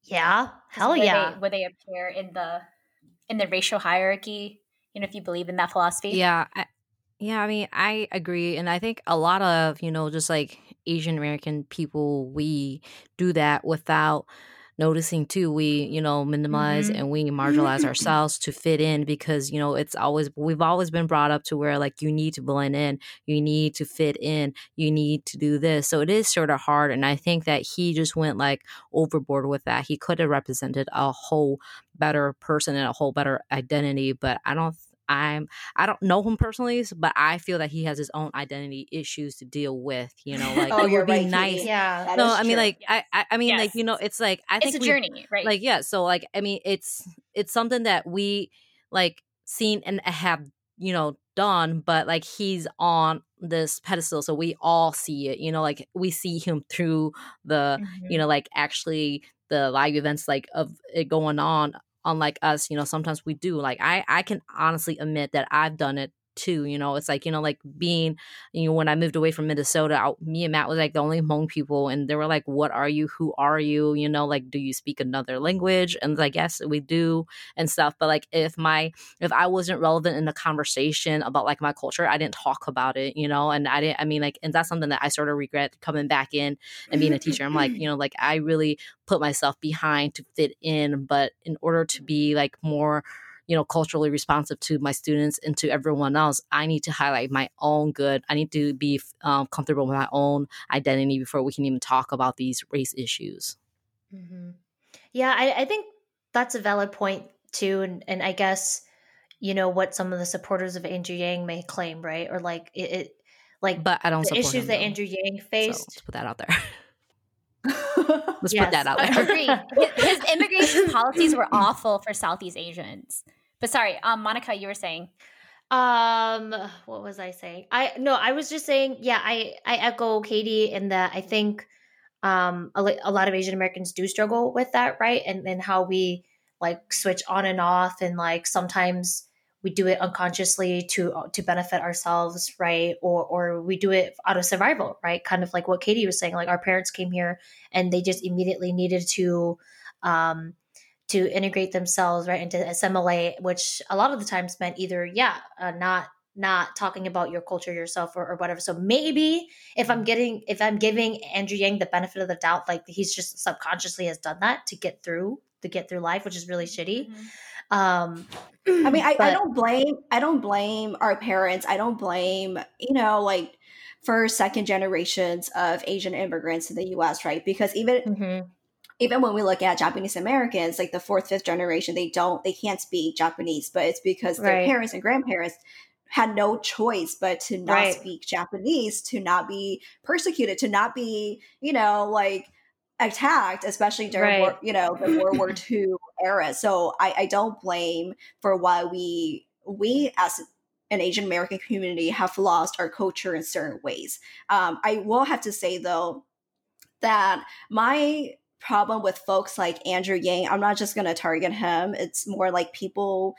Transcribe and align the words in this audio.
Yeah. 0.04 0.48
Hell 0.70 0.90
where 0.90 0.98
yeah. 0.98 1.32
they, 1.32 1.38
where 1.38 1.50
they 1.50 1.64
appear 1.64 2.08
in 2.08 2.32
the 2.32 2.60
in 3.28 3.38
the 3.38 3.46
racial 3.48 3.78
hierarchy 3.78 4.62
you 4.94 5.00
know 5.00 5.06
if 5.06 5.14
you 5.14 5.22
believe 5.22 5.48
in 5.48 5.56
that 5.56 5.72
philosophy. 5.72 6.10
Yeah 6.10 6.46
I, 6.54 6.66
yeah 7.18 7.42
i 7.42 7.48
mean 7.48 7.68
i 7.72 8.06
agree 8.12 8.56
and 8.56 8.70
i 8.70 8.78
think 8.78 9.02
a 9.06 9.16
lot 9.16 9.42
of 9.42 9.82
you 9.82 9.90
know 9.90 10.08
just 10.08 10.30
like 10.30 10.58
asian 10.86 11.18
american 11.18 11.64
people 11.64 12.30
we 12.30 12.80
do 13.16 13.32
that 13.32 13.64
without 13.64 14.26
noticing 14.78 15.26
too 15.26 15.52
we 15.52 15.82
you 15.82 16.00
know 16.00 16.24
minimize 16.24 16.88
mm-hmm. 16.88 17.00
and 17.00 17.10
we 17.10 17.24
marginalize 17.24 17.84
ourselves 17.86 18.38
to 18.38 18.52
fit 18.52 18.80
in 18.80 19.04
because 19.04 19.50
you 19.50 19.58
know 19.58 19.74
it's 19.74 19.94
always 19.94 20.30
we've 20.36 20.62
always 20.62 20.90
been 20.90 21.06
brought 21.06 21.30
up 21.30 21.42
to 21.42 21.56
where 21.56 21.78
like 21.78 22.00
you 22.00 22.12
need 22.12 22.32
to 22.32 22.42
blend 22.42 22.76
in 22.76 22.98
you 23.26 23.40
need 23.40 23.74
to 23.74 23.84
fit 23.84 24.16
in 24.20 24.54
you 24.76 24.90
need 24.90 25.24
to 25.26 25.36
do 25.36 25.58
this 25.58 25.88
so 25.88 26.00
it 26.00 26.08
is 26.08 26.28
sort 26.28 26.50
of 26.50 26.60
hard 26.60 26.90
and 26.90 27.04
i 27.04 27.16
think 27.16 27.44
that 27.44 27.62
he 27.62 27.92
just 27.92 28.14
went 28.16 28.38
like 28.38 28.62
overboard 28.92 29.46
with 29.46 29.64
that 29.64 29.86
he 29.86 29.96
could 29.96 30.18
have 30.18 30.30
represented 30.30 30.88
a 30.92 31.12
whole 31.12 31.58
better 31.96 32.34
person 32.34 32.76
and 32.76 32.86
a 32.86 32.92
whole 32.92 33.12
better 33.12 33.40
identity 33.50 34.12
but 34.12 34.40
i 34.44 34.54
don't 34.54 34.76
I'm 35.08 35.48
I 35.76 35.86
don't 35.86 36.00
know 36.02 36.22
him 36.22 36.36
personally, 36.36 36.84
but 36.96 37.12
I 37.16 37.38
feel 37.38 37.58
that 37.58 37.70
he 37.70 37.84
has 37.84 37.98
his 37.98 38.10
own 38.14 38.30
identity 38.34 38.88
issues 38.92 39.36
to 39.36 39.44
deal 39.44 39.78
with. 39.78 40.12
You 40.24 40.38
know, 40.38 40.54
like 40.56 40.72
oh, 40.72 40.86
it 40.86 40.90
would 40.90 41.06
be 41.06 41.12
right, 41.12 41.26
nice. 41.26 41.64
Yeah. 41.64 42.14
no, 42.16 42.32
I 42.32 42.42
mean 42.42 42.56
like 42.56 42.78
yes. 42.80 43.04
I, 43.12 43.24
I 43.30 43.36
mean 43.36 43.48
yes. 43.48 43.60
like 43.60 43.74
you 43.74 43.84
know 43.84 43.96
it's 44.00 44.20
like 44.20 44.42
I 44.48 44.58
think 44.60 44.74
it's 44.74 44.84
a 44.84 44.88
journey, 44.88 45.26
right? 45.30 45.44
Like 45.44 45.62
yeah, 45.62 45.80
so 45.80 46.04
like 46.04 46.26
I 46.34 46.40
mean 46.40 46.60
it's 46.64 47.06
it's 47.34 47.52
something 47.52 47.84
that 47.84 48.06
we 48.06 48.50
like 48.90 49.22
seen 49.44 49.82
and 49.86 50.00
have 50.02 50.44
you 50.76 50.92
know 50.92 51.16
done, 51.36 51.80
but 51.80 52.06
like 52.06 52.24
he's 52.24 52.66
on 52.78 53.22
this 53.40 53.80
pedestal, 53.80 54.22
so 54.22 54.34
we 54.34 54.56
all 54.60 54.92
see 54.92 55.28
it. 55.28 55.38
You 55.38 55.52
know, 55.52 55.62
like 55.62 55.88
we 55.94 56.10
see 56.10 56.38
him 56.38 56.64
through 56.68 57.12
the 57.44 57.78
mm-hmm. 57.80 58.06
you 58.10 58.18
know 58.18 58.26
like 58.26 58.48
actually 58.54 59.22
the 59.48 59.70
live 59.70 59.94
events 59.94 60.28
like 60.28 60.46
of 60.54 60.72
it 60.94 61.08
going 61.08 61.38
on 61.38 61.72
unlike 62.04 62.38
us 62.42 62.70
you 62.70 62.76
know 62.76 62.84
sometimes 62.84 63.24
we 63.24 63.34
do 63.34 63.56
like 63.56 63.78
i 63.80 64.04
i 64.08 64.22
can 64.22 64.40
honestly 64.56 64.98
admit 64.98 65.32
that 65.32 65.48
i've 65.50 65.76
done 65.76 65.98
it 65.98 66.12
too. 66.38 66.64
You 66.64 66.78
know, 66.78 66.96
it's 66.96 67.08
like, 67.08 67.26
you 67.26 67.32
know, 67.32 67.40
like 67.40 67.58
being, 67.76 68.16
you 68.52 68.68
know, 68.68 68.72
when 68.72 68.88
I 68.88 68.94
moved 68.94 69.16
away 69.16 69.30
from 69.30 69.48
Minnesota, 69.48 70.00
I, 70.00 70.12
me 70.22 70.44
and 70.44 70.52
Matt 70.52 70.68
was 70.68 70.78
like 70.78 70.94
the 70.94 71.00
only 71.00 71.20
Hmong 71.20 71.48
people. 71.48 71.88
And 71.88 72.08
they 72.08 72.14
were 72.14 72.26
like, 72.26 72.44
what 72.46 72.70
are 72.70 72.88
you? 72.88 73.08
Who 73.18 73.34
are 73.36 73.58
you? 73.58 73.94
You 73.94 74.08
know, 74.08 74.26
like, 74.26 74.50
do 74.50 74.58
you 74.58 74.72
speak 74.72 75.00
another 75.00 75.38
language? 75.38 75.96
And 76.00 76.16
like, 76.16 76.34
yes, 76.34 76.62
we 76.66 76.80
do 76.80 77.26
and 77.56 77.68
stuff. 77.68 77.94
But 77.98 78.06
like, 78.06 78.26
if 78.32 78.56
my, 78.56 78.92
if 79.20 79.32
I 79.32 79.46
wasn't 79.46 79.80
relevant 79.80 80.16
in 80.16 80.24
the 80.24 80.32
conversation 80.32 81.22
about 81.22 81.44
like 81.44 81.60
my 81.60 81.72
culture, 81.72 82.06
I 82.06 82.16
didn't 82.16 82.34
talk 82.34 82.68
about 82.68 82.96
it, 82.96 83.16
you 83.16 83.28
know, 83.28 83.50
and 83.50 83.68
I 83.68 83.80
didn't, 83.80 84.00
I 84.00 84.04
mean, 84.04 84.22
like, 84.22 84.38
and 84.42 84.52
that's 84.52 84.68
something 84.68 84.90
that 84.90 85.00
I 85.02 85.08
sort 85.08 85.28
of 85.28 85.36
regret 85.36 85.80
coming 85.80 86.08
back 86.08 86.32
in 86.32 86.56
and 86.90 87.00
being 87.00 87.12
a 87.12 87.18
teacher. 87.18 87.44
I'm 87.44 87.54
like, 87.54 87.72
you 87.74 87.88
know, 87.88 87.96
like 87.96 88.14
I 88.18 88.36
really 88.36 88.78
put 89.06 89.20
myself 89.20 89.60
behind 89.60 90.14
to 90.14 90.24
fit 90.36 90.52
in. 90.60 91.04
But 91.06 91.32
in 91.44 91.56
order 91.60 91.84
to 91.84 92.02
be 92.02 92.34
like 92.34 92.56
more, 92.62 93.02
you 93.48 93.56
know 93.56 93.64
culturally 93.64 94.10
responsive 94.10 94.60
to 94.60 94.78
my 94.78 94.92
students 94.92 95.40
and 95.44 95.56
to 95.56 95.68
everyone 95.68 96.14
else 96.14 96.40
i 96.52 96.66
need 96.66 96.84
to 96.84 96.92
highlight 96.92 97.30
my 97.32 97.48
own 97.58 97.90
good 97.90 98.22
i 98.28 98.34
need 98.34 98.52
to 98.52 98.72
be 98.74 99.00
um, 99.22 99.46
comfortable 99.48 99.86
with 99.86 99.96
my 99.96 100.08
own 100.12 100.46
identity 100.70 101.18
before 101.18 101.42
we 101.42 101.52
can 101.52 101.64
even 101.64 101.80
talk 101.80 102.12
about 102.12 102.36
these 102.36 102.62
race 102.70 102.94
issues 102.96 103.56
mm-hmm. 104.14 104.50
yeah 105.12 105.34
I, 105.36 105.62
I 105.62 105.64
think 105.64 105.86
that's 106.32 106.54
a 106.54 106.60
valid 106.60 106.92
point 106.92 107.24
too 107.50 107.80
and, 107.80 108.04
and 108.06 108.22
i 108.22 108.32
guess 108.32 108.82
you 109.40 109.54
know 109.54 109.68
what 109.68 109.94
some 109.94 110.12
of 110.12 110.20
the 110.20 110.26
supporters 110.26 110.76
of 110.76 110.84
andrew 110.84 111.16
yang 111.16 111.46
may 111.46 111.62
claim 111.62 112.02
right 112.02 112.28
or 112.30 112.38
like 112.38 112.70
it, 112.74 112.92
it 112.92 113.16
like 113.60 113.82
but 113.82 114.00
i 114.04 114.10
don't 114.10 114.28
the 114.28 114.38
issues 114.38 114.66
that 114.66 114.76
andrew 114.78 115.06
yang 115.06 115.40
faced 115.50 115.78
so 115.78 115.84
let's 115.88 116.00
put 116.02 116.12
that 116.12 116.26
out 116.26 116.38
there 116.38 116.56
Let's 118.40 118.54
yes, 118.54 118.66
put 118.66 118.70
that 118.70 118.86
out 118.86 118.98
there. 118.98 119.22
Agree. 119.22 119.48
His, 119.96 120.04
his 120.04 120.32
immigration 120.32 120.86
policies 120.92 121.34
were 121.34 121.48
awful 121.50 121.98
for 121.98 122.14
Southeast 122.14 122.56
Asians. 122.56 123.24
But 123.60 123.70
sorry, 123.70 123.98
um, 124.02 124.22
Monica, 124.22 124.54
you 124.54 124.68
were 124.68 124.74
saying. 124.74 125.08
Um, 125.70 126.54
what 126.86 127.02
was 127.02 127.18
I 127.18 127.32
saying? 127.32 127.66
I 127.70 127.92
no, 127.98 128.14
I 128.14 128.32
was 128.32 128.48
just 128.48 128.64
saying. 128.64 128.98
Yeah, 129.00 129.20
I 129.22 129.54
I 129.66 129.76
echo 129.76 130.20
Katie 130.20 130.72
in 130.72 130.88
that 130.88 131.12
I 131.14 131.20
think 131.20 131.66
um 132.22 132.70
a, 132.74 132.96
a 133.04 133.12
lot 133.12 133.28
of 133.28 133.34
Asian 133.34 133.54
Americans 133.54 133.92
do 133.92 134.06
struggle 134.08 134.52
with 134.52 134.72
that, 134.72 134.96
right? 135.00 135.22
And 135.26 135.46
then 135.46 135.60
how 135.60 135.82
we 135.82 136.24
like 136.60 136.92
switch 136.92 137.22
on 137.28 137.44
and 137.44 137.60
off, 137.60 138.00
and 138.00 138.16
like 138.16 138.46
sometimes 138.46 139.28
we 139.62 139.70
do 139.70 139.86
it 139.86 140.00
unconsciously 140.00 140.82
to 140.90 141.12
uh, 141.12 141.28
to 141.32 141.42
benefit 141.42 141.82
ourselves 141.82 142.54
right 142.58 142.94
or 143.02 143.24
or 143.24 143.60
we 143.62 143.76
do 143.76 143.90
it 143.90 144.14
out 144.26 144.36
of 144.36 144.44
survival 144.44 144.98
right 145.02 145.24
kind 145.24 145.42
of 145.42 145.52
like 145.52 145.66
what 145.66 145.80
katie 145.80 146.06
was 146.06 146.18
saying 146.18 146.34
like 146.34 146.48
our 146.48 146.58
parents 146.58 146.90
came 146.90 147.10
here 147.10 147.40
and 147.72 147.92
they 147.92 148.00
just 148.00 148.24
immediately 148.24 148.72
needed 148.72 149.02
to 149.06 149.58
um 150.02 150.54
to 151.08 151.34
integrate 151.34 151.72
themselves 151.72 152.28
right 152.28 152.42
into 152.42 152.58
assimilate 152.68 153.34
which 153.40 153.82
a 153.90 153.96
lot 153.96 154.12
of 154.12 154.18
the 154.18 154.24
times 154.24 154.56
meant 154.60 154.78
either 154.78 155.04
yeah 155.04 155.36
uh, 155.58 155.70
not 155.72 156.06
not 156.36 156.76
talking 156.76 157.06
about 157.06 157.30
your 157.30 157.40
culture 157.40 157.72
yourself 157.72 158.16
or, 158.16 158.26
or 158.26 158.36
whatever 158.36 158.60
so 158.60 158.74
maybe 158.74 159.48
if 159.76 159.90
i'm 159.90 160.04
getting 160.04 160.42
if 160.46 160.60
i'm 160.60 160.78
giving 160.78 161.22
andrew 161.24 161.56
yang 161.56 161.78
the 161.78 161.86
benefit 161.86 162.22
of 162.22 162.28
the 162.28 162.36
doubt 162.36 162.68
like 162.68 162.82
he's 162.86 163.14
just 163.14 163.38
subconsciously 163.38 164.06
has 164.06 164.18
done 164.18 164.38
that 164.40 164.66
to 164.66 164.76
get 164.76 165.02
through 165.02 165.40
to 165.62 165.68
get 165.68 165.88
through 165.88 166.00
life 166.00 166.24
which 166.24 166.36
is 166.36 166.48
really 166.48 166.66
shitty 166.66 167.08
mm-hmm 167.08 167.24
um, 167.70 168.26
I 168.66 168.90
mean, 168.90 169.04
I, 169.04 169.16
but- 169.16 169.26
I 169.26 169.32
don't 169.32 169.54
blame 169.54 169.96
I 170.10 170.20
don't 170.20 170.40
blame 170.40 170.96
our 171.00 171.16
parents. 171.16 171.66
I 171.68 171.76
don't 171.76 171.98
blame 171.98 172.58
you 172.78 172.94
know 172.94 173.22
like 173.22 173.58
first 174.04 174.36
second 174.36 174.66
generations 174.66 175.50
of 175.54 175.82
Asian 175.86 176.14
immigrants 176.14 176.70
in 176.70 176.76
the 176.76 176.88
U.S. 176.90 177.24
Right? 177.24 177.44
Because 177.44 177.74
even 177.74 178.02
mm-hmm. 178.02 178.48
Even 179.00 179.20
when 179.20 179.34
we 179.34 179.42
look 179.42 179.62
at 179.62 179.78
Japanese 179.78 180.16
Americans, 180.16 180.78
like 180.78 180.92
the 180.92 181.00
fourth 181.00 181.28
fifth 181.28 181.44
generation, 181.44 181.94
they 181.94 182.10
don't 182.10 182.42
they 182.42 182.52
can't 182.52 182.80
speak 182.80 183.16
Japanese, 183.16 183.70
but 183.70 183.84
it's 183.86 184.00
because 184.00 184.38
their 184.38 184.64
parents 184.64 184.92
and 184.92 185.02
grandparents 185.02 185.56
had 186.08 186.34
no 186.34 186.58
choice 186.58 187.14
but 187.14 187.38
to 187.38 187.58
not 187.58 187.74
right. 187.74 187.94
speak 187.94 188.22
Japanese, 188.22 189.02
to 189.02 189.20
not 189.20 189.46
be 189.46 189.82
persecuted, 190.02 190.58
to 190.58 190.68
not 190.68 190.94
be, 190.94 191.40
you 191.60 191.72
know, 191.72 192.08
like 192.10 192.46
attacked, 192.98 193.64
especially 193.64 194.08
during 194.08 194.42
right. 194.42 194.56
you 194.62 194.72
know 194.72 194.96
the 195.00 195.18
World 195.18 195.38
War 195.38 195.52
II 195.70 195.86
era. 196.22 196.52
So 196.54 196.94
I, 196.98 197.14
I 197.18 197.26
don't 197.26 197.60
blame 197.60 198.14
for 198.40 198.56
why 198.56 198.84
we 198.84 199.46
we 199.66 200.12
as 200.16 200.40
an 200.90 201.00
Asian 201.00 201.24
American 201.24 201.58
community 201.58 202.08
have 202.08 202.36
lost 202.38 202.76
our 202.78 202.88
culture 202.88 203.34
in 203.34 203.42
certain 203.42 203.80
ways. 203.82 204.18
Um, 204.48 204.78
I 204.82 205.02
will 205.04 205.24
have 205.24 205.42
to 205.42 205.52
say 205.52 205.78
though 205.78 206.24
that 207.00 207.44
my 207.70 208.34
problem 208.60 209.02
with 209.02 209.18
folks 209.18 209.58
like 209.58 209.86
Andrew 209.86 210.16
Yang, 210.16 210.48
I'm 210.48 210.60
not 210.60 210.76
just 210.76 210.94
going 210.94 211.06
to 211.06 211.14
target 211.14 211.52
him. 211.52 211.94
It's 211.94 212.26
more 212.26 212.50
like 212.50 212.72
people, 212.72 213.34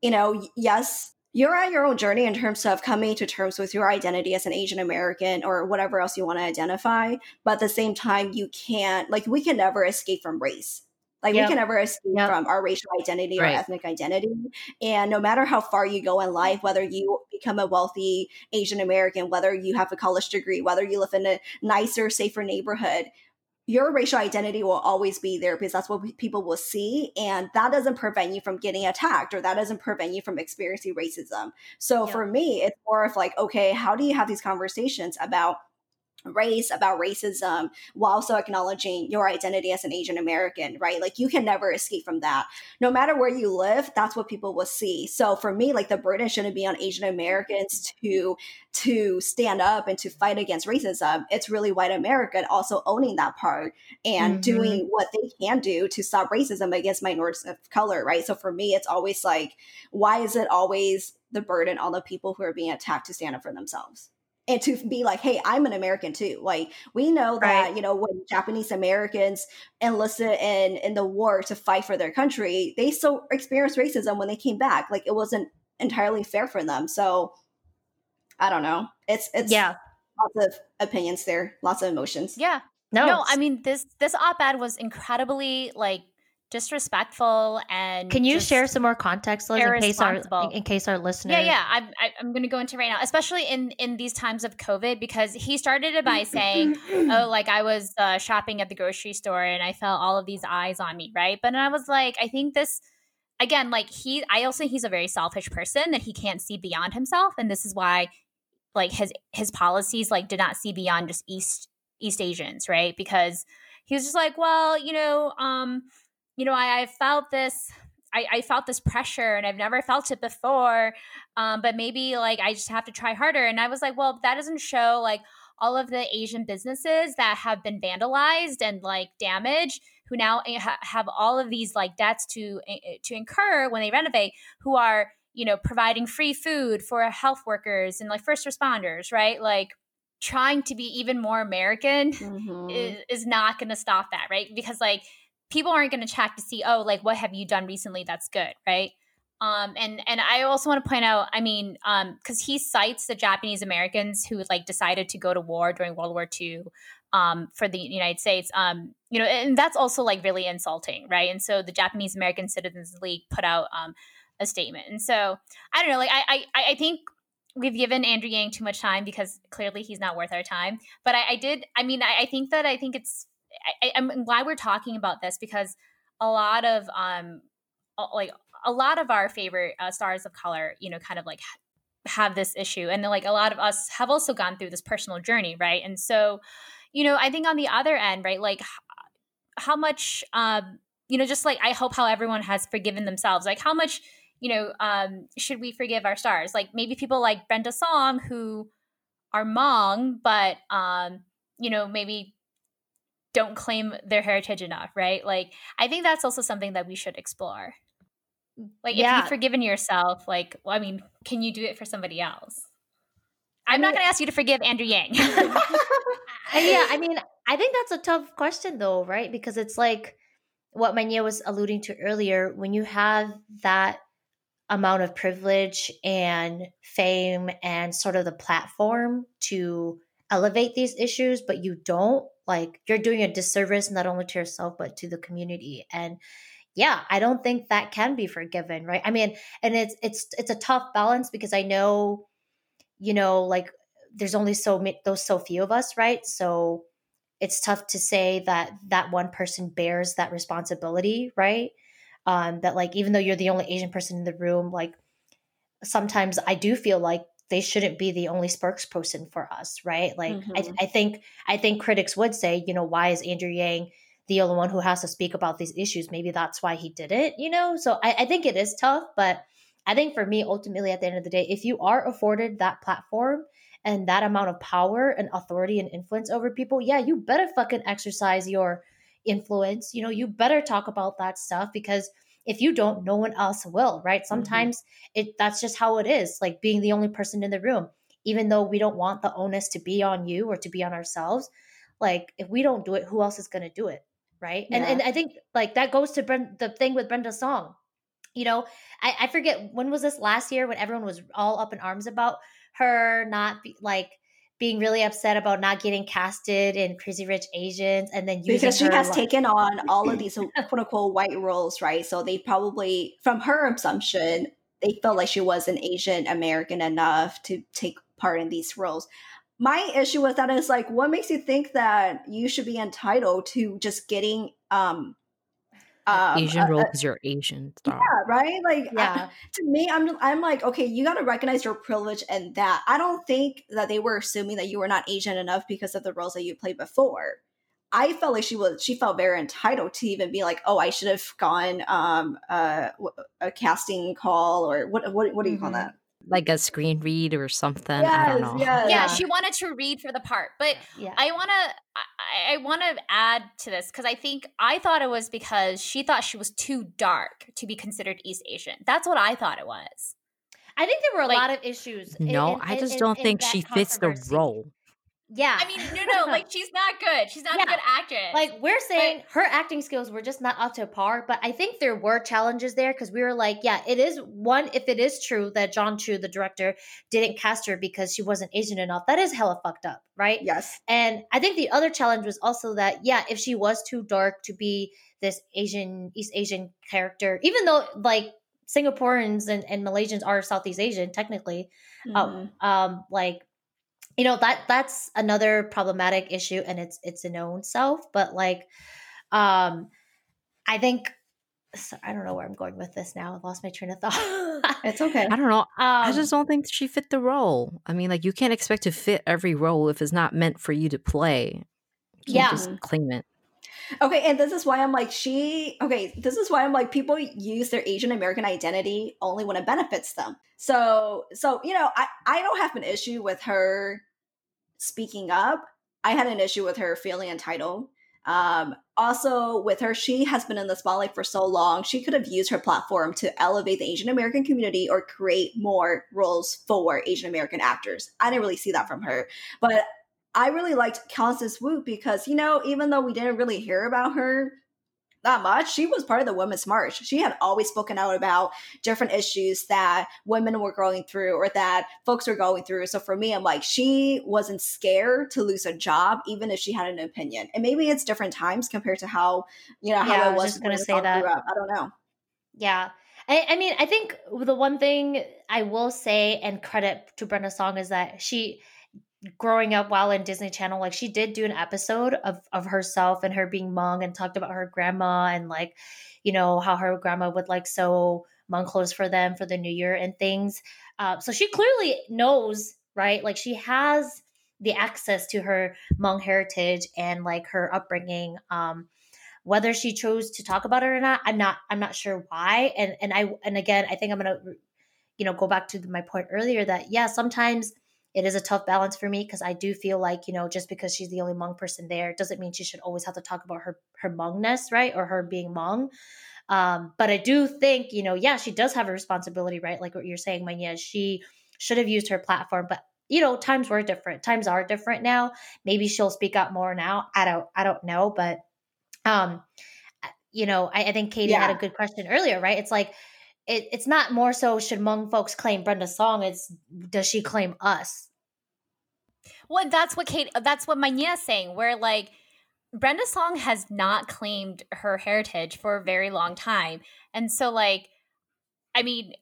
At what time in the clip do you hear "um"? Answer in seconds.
115.38-115.82, 121.36-121.60, 149.40-149.72, 151.84-152.16, 157.12-157.48, 158.54-158.94, 163.76-163.94, 176.94-177.42, 190.32-190.78, 194.80-195.28, 200.70-201.20, 252.26-252.60, 324.70-325.16, 326.10-326.38, 341.88-342.38, 392.16-392.50, 392.60-393.04, 399.32-399.88, 405.60-405.66, 428.26-428.74, 488.50-488.88, 506.48-506.92, 519.04-519.42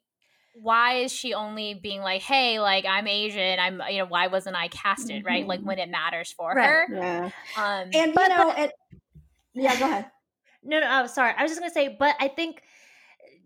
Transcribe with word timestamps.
why 0.54 0.96
is 0.96 1.12
she 1.12 1.32
only 1.32 1.72
being 1.72 2.02
like, 2.02 2.20
"Hey, 2.20 2.60
like 2.60 2.84
I'm 2.84 3.06
Asian, 3.06 3.58
I'm 3.58 3.80
you 3.90 3.98
know, 4.00 4.06
why 4.06 4.26
wasn't 4.26 4.56
I 4.56 4.68
casted?" 4.68 5.20
Mm-hmm. 5.20 5.26
Right, 5.26 5.46
like 5.46 5.60
mm-hmm. 5.60 5.68
when 5.68 5.78
it 5.78 5.88
matters 5.88 6.32
for 6.32 6.52
right. 6.52 6.68
her. 6.68 6.86
Yeah. 6.92 7.30
Um, 7.56 7.88
and 7.94 8.12
but, 8.12 8.28
you 8.30 8.36
know, 8.36 8.52
but, 8.54 8.58
it, 8.58 8.72
yeah, 9.54 9.78
go 9.78 9.86
ahead. 9.86 10.10
No, 10.60 10.80
no, 10.80 10.86
I'm 10.86 11.04
oh, 11.04 11.06
sorry. 11.06 11.32
I 11.38 11.42
was 11.44 11.52
just 11.52 11.60
gonna 11.60 11.72
say, 11.72 11.96
but 11.98 12.16
I 12.20 12.26
think, 12.26 12.62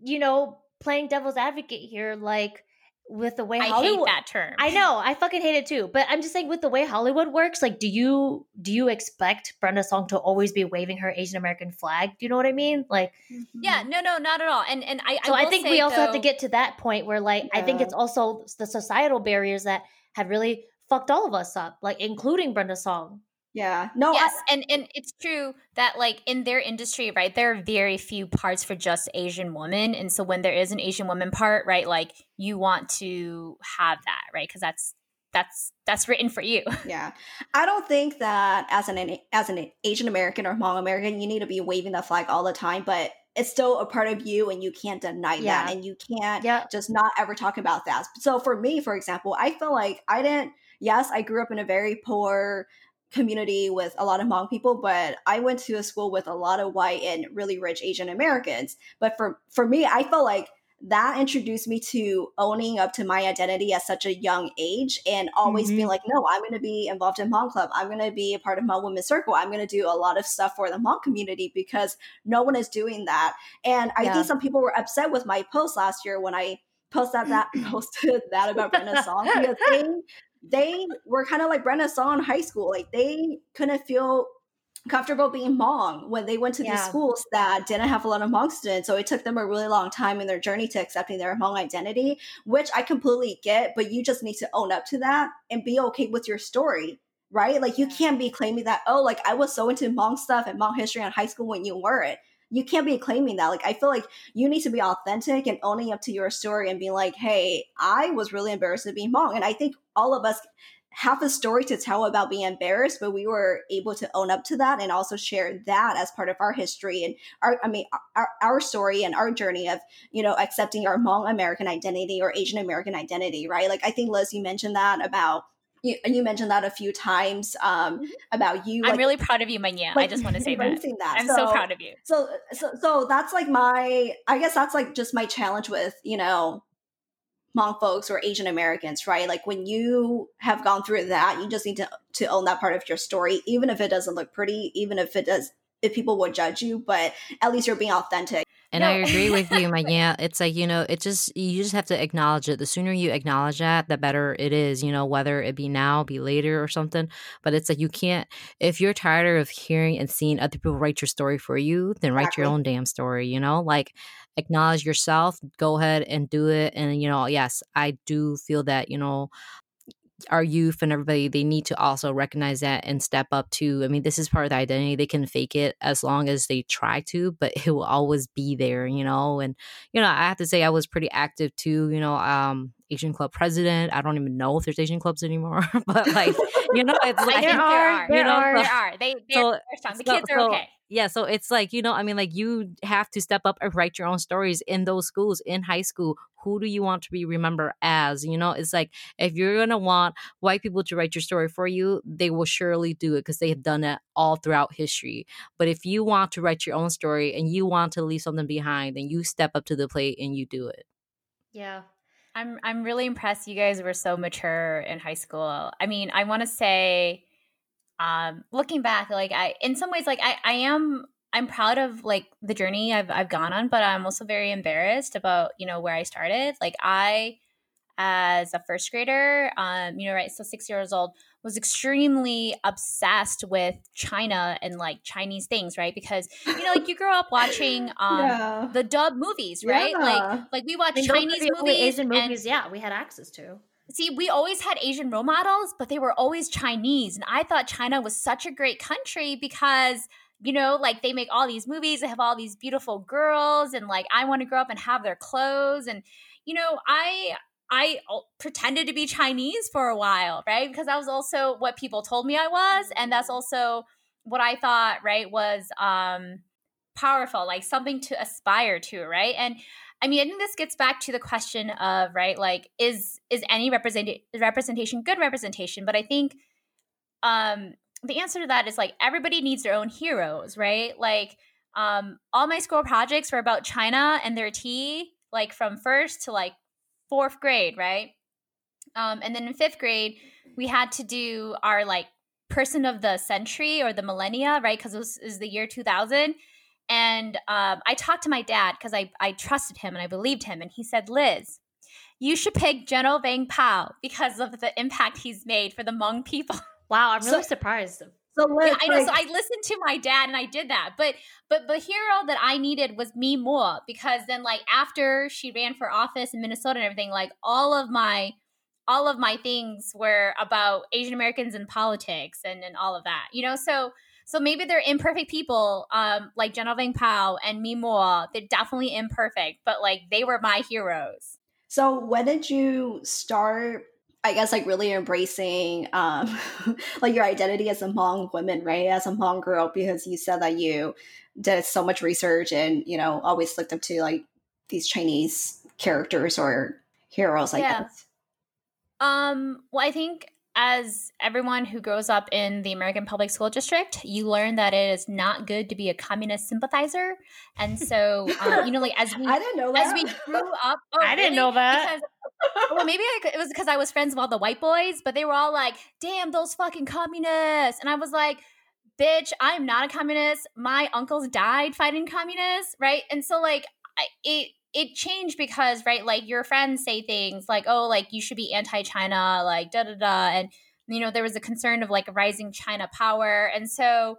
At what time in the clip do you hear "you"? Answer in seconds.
0.03-0.17, 7.87-8.45, 8.71-8.87, 12.19-12.29, 32.37-32.57, 36.41-36.63, 41.21-41.27, 44.27-44.51, 44.63-44.71, 45.83-45.95, 93.91-94.03, 97.79-97.87, 101.65-101.75, 102.53-102.63, 104.35-104.47, 120.11-120.21, 124.31-124.43, 125.83-125.97, 126.05-126.23, 128.65-128.83, 129.49-129.59, 131.81-131.93, 136.03-136.15, 139.65-140.29, 141.41-141.49, 146.61-146.79, 149.51-149.69, 150.55-150.67, 151.37-151.61, 152.91-153.11, 154.83-154.91, 157.79-157.89, 161.57-161.93, 163.27-163.39, 167.01-167.09, 168.89-168.97, 178.85-179.03, 179.91-180.01, 181.89-181.99, 186.73-186.83, 188.17-188.23, 191.73-191.81, 192.35-192.69, 196.67-196.83, 198.23-198.37, 201.65-202.01, 205.85-206.03, 207.49-207.65, 209.09-209.23, 210.35-210.45, 213.47-213.55, 225.57-225.65, 229.97-230.07, 236.45-236.63, 236.87-236.95, 250.41-250.51, 256.45-256.53, 302.19-302.35, 323.33-323.43, 332.49-333.01, 340.07-340.17, 340.57-340.95, 342.85-342.97, 354.05-354.27, 358.65-358.71, 378.11-378.21, 380.87-380.99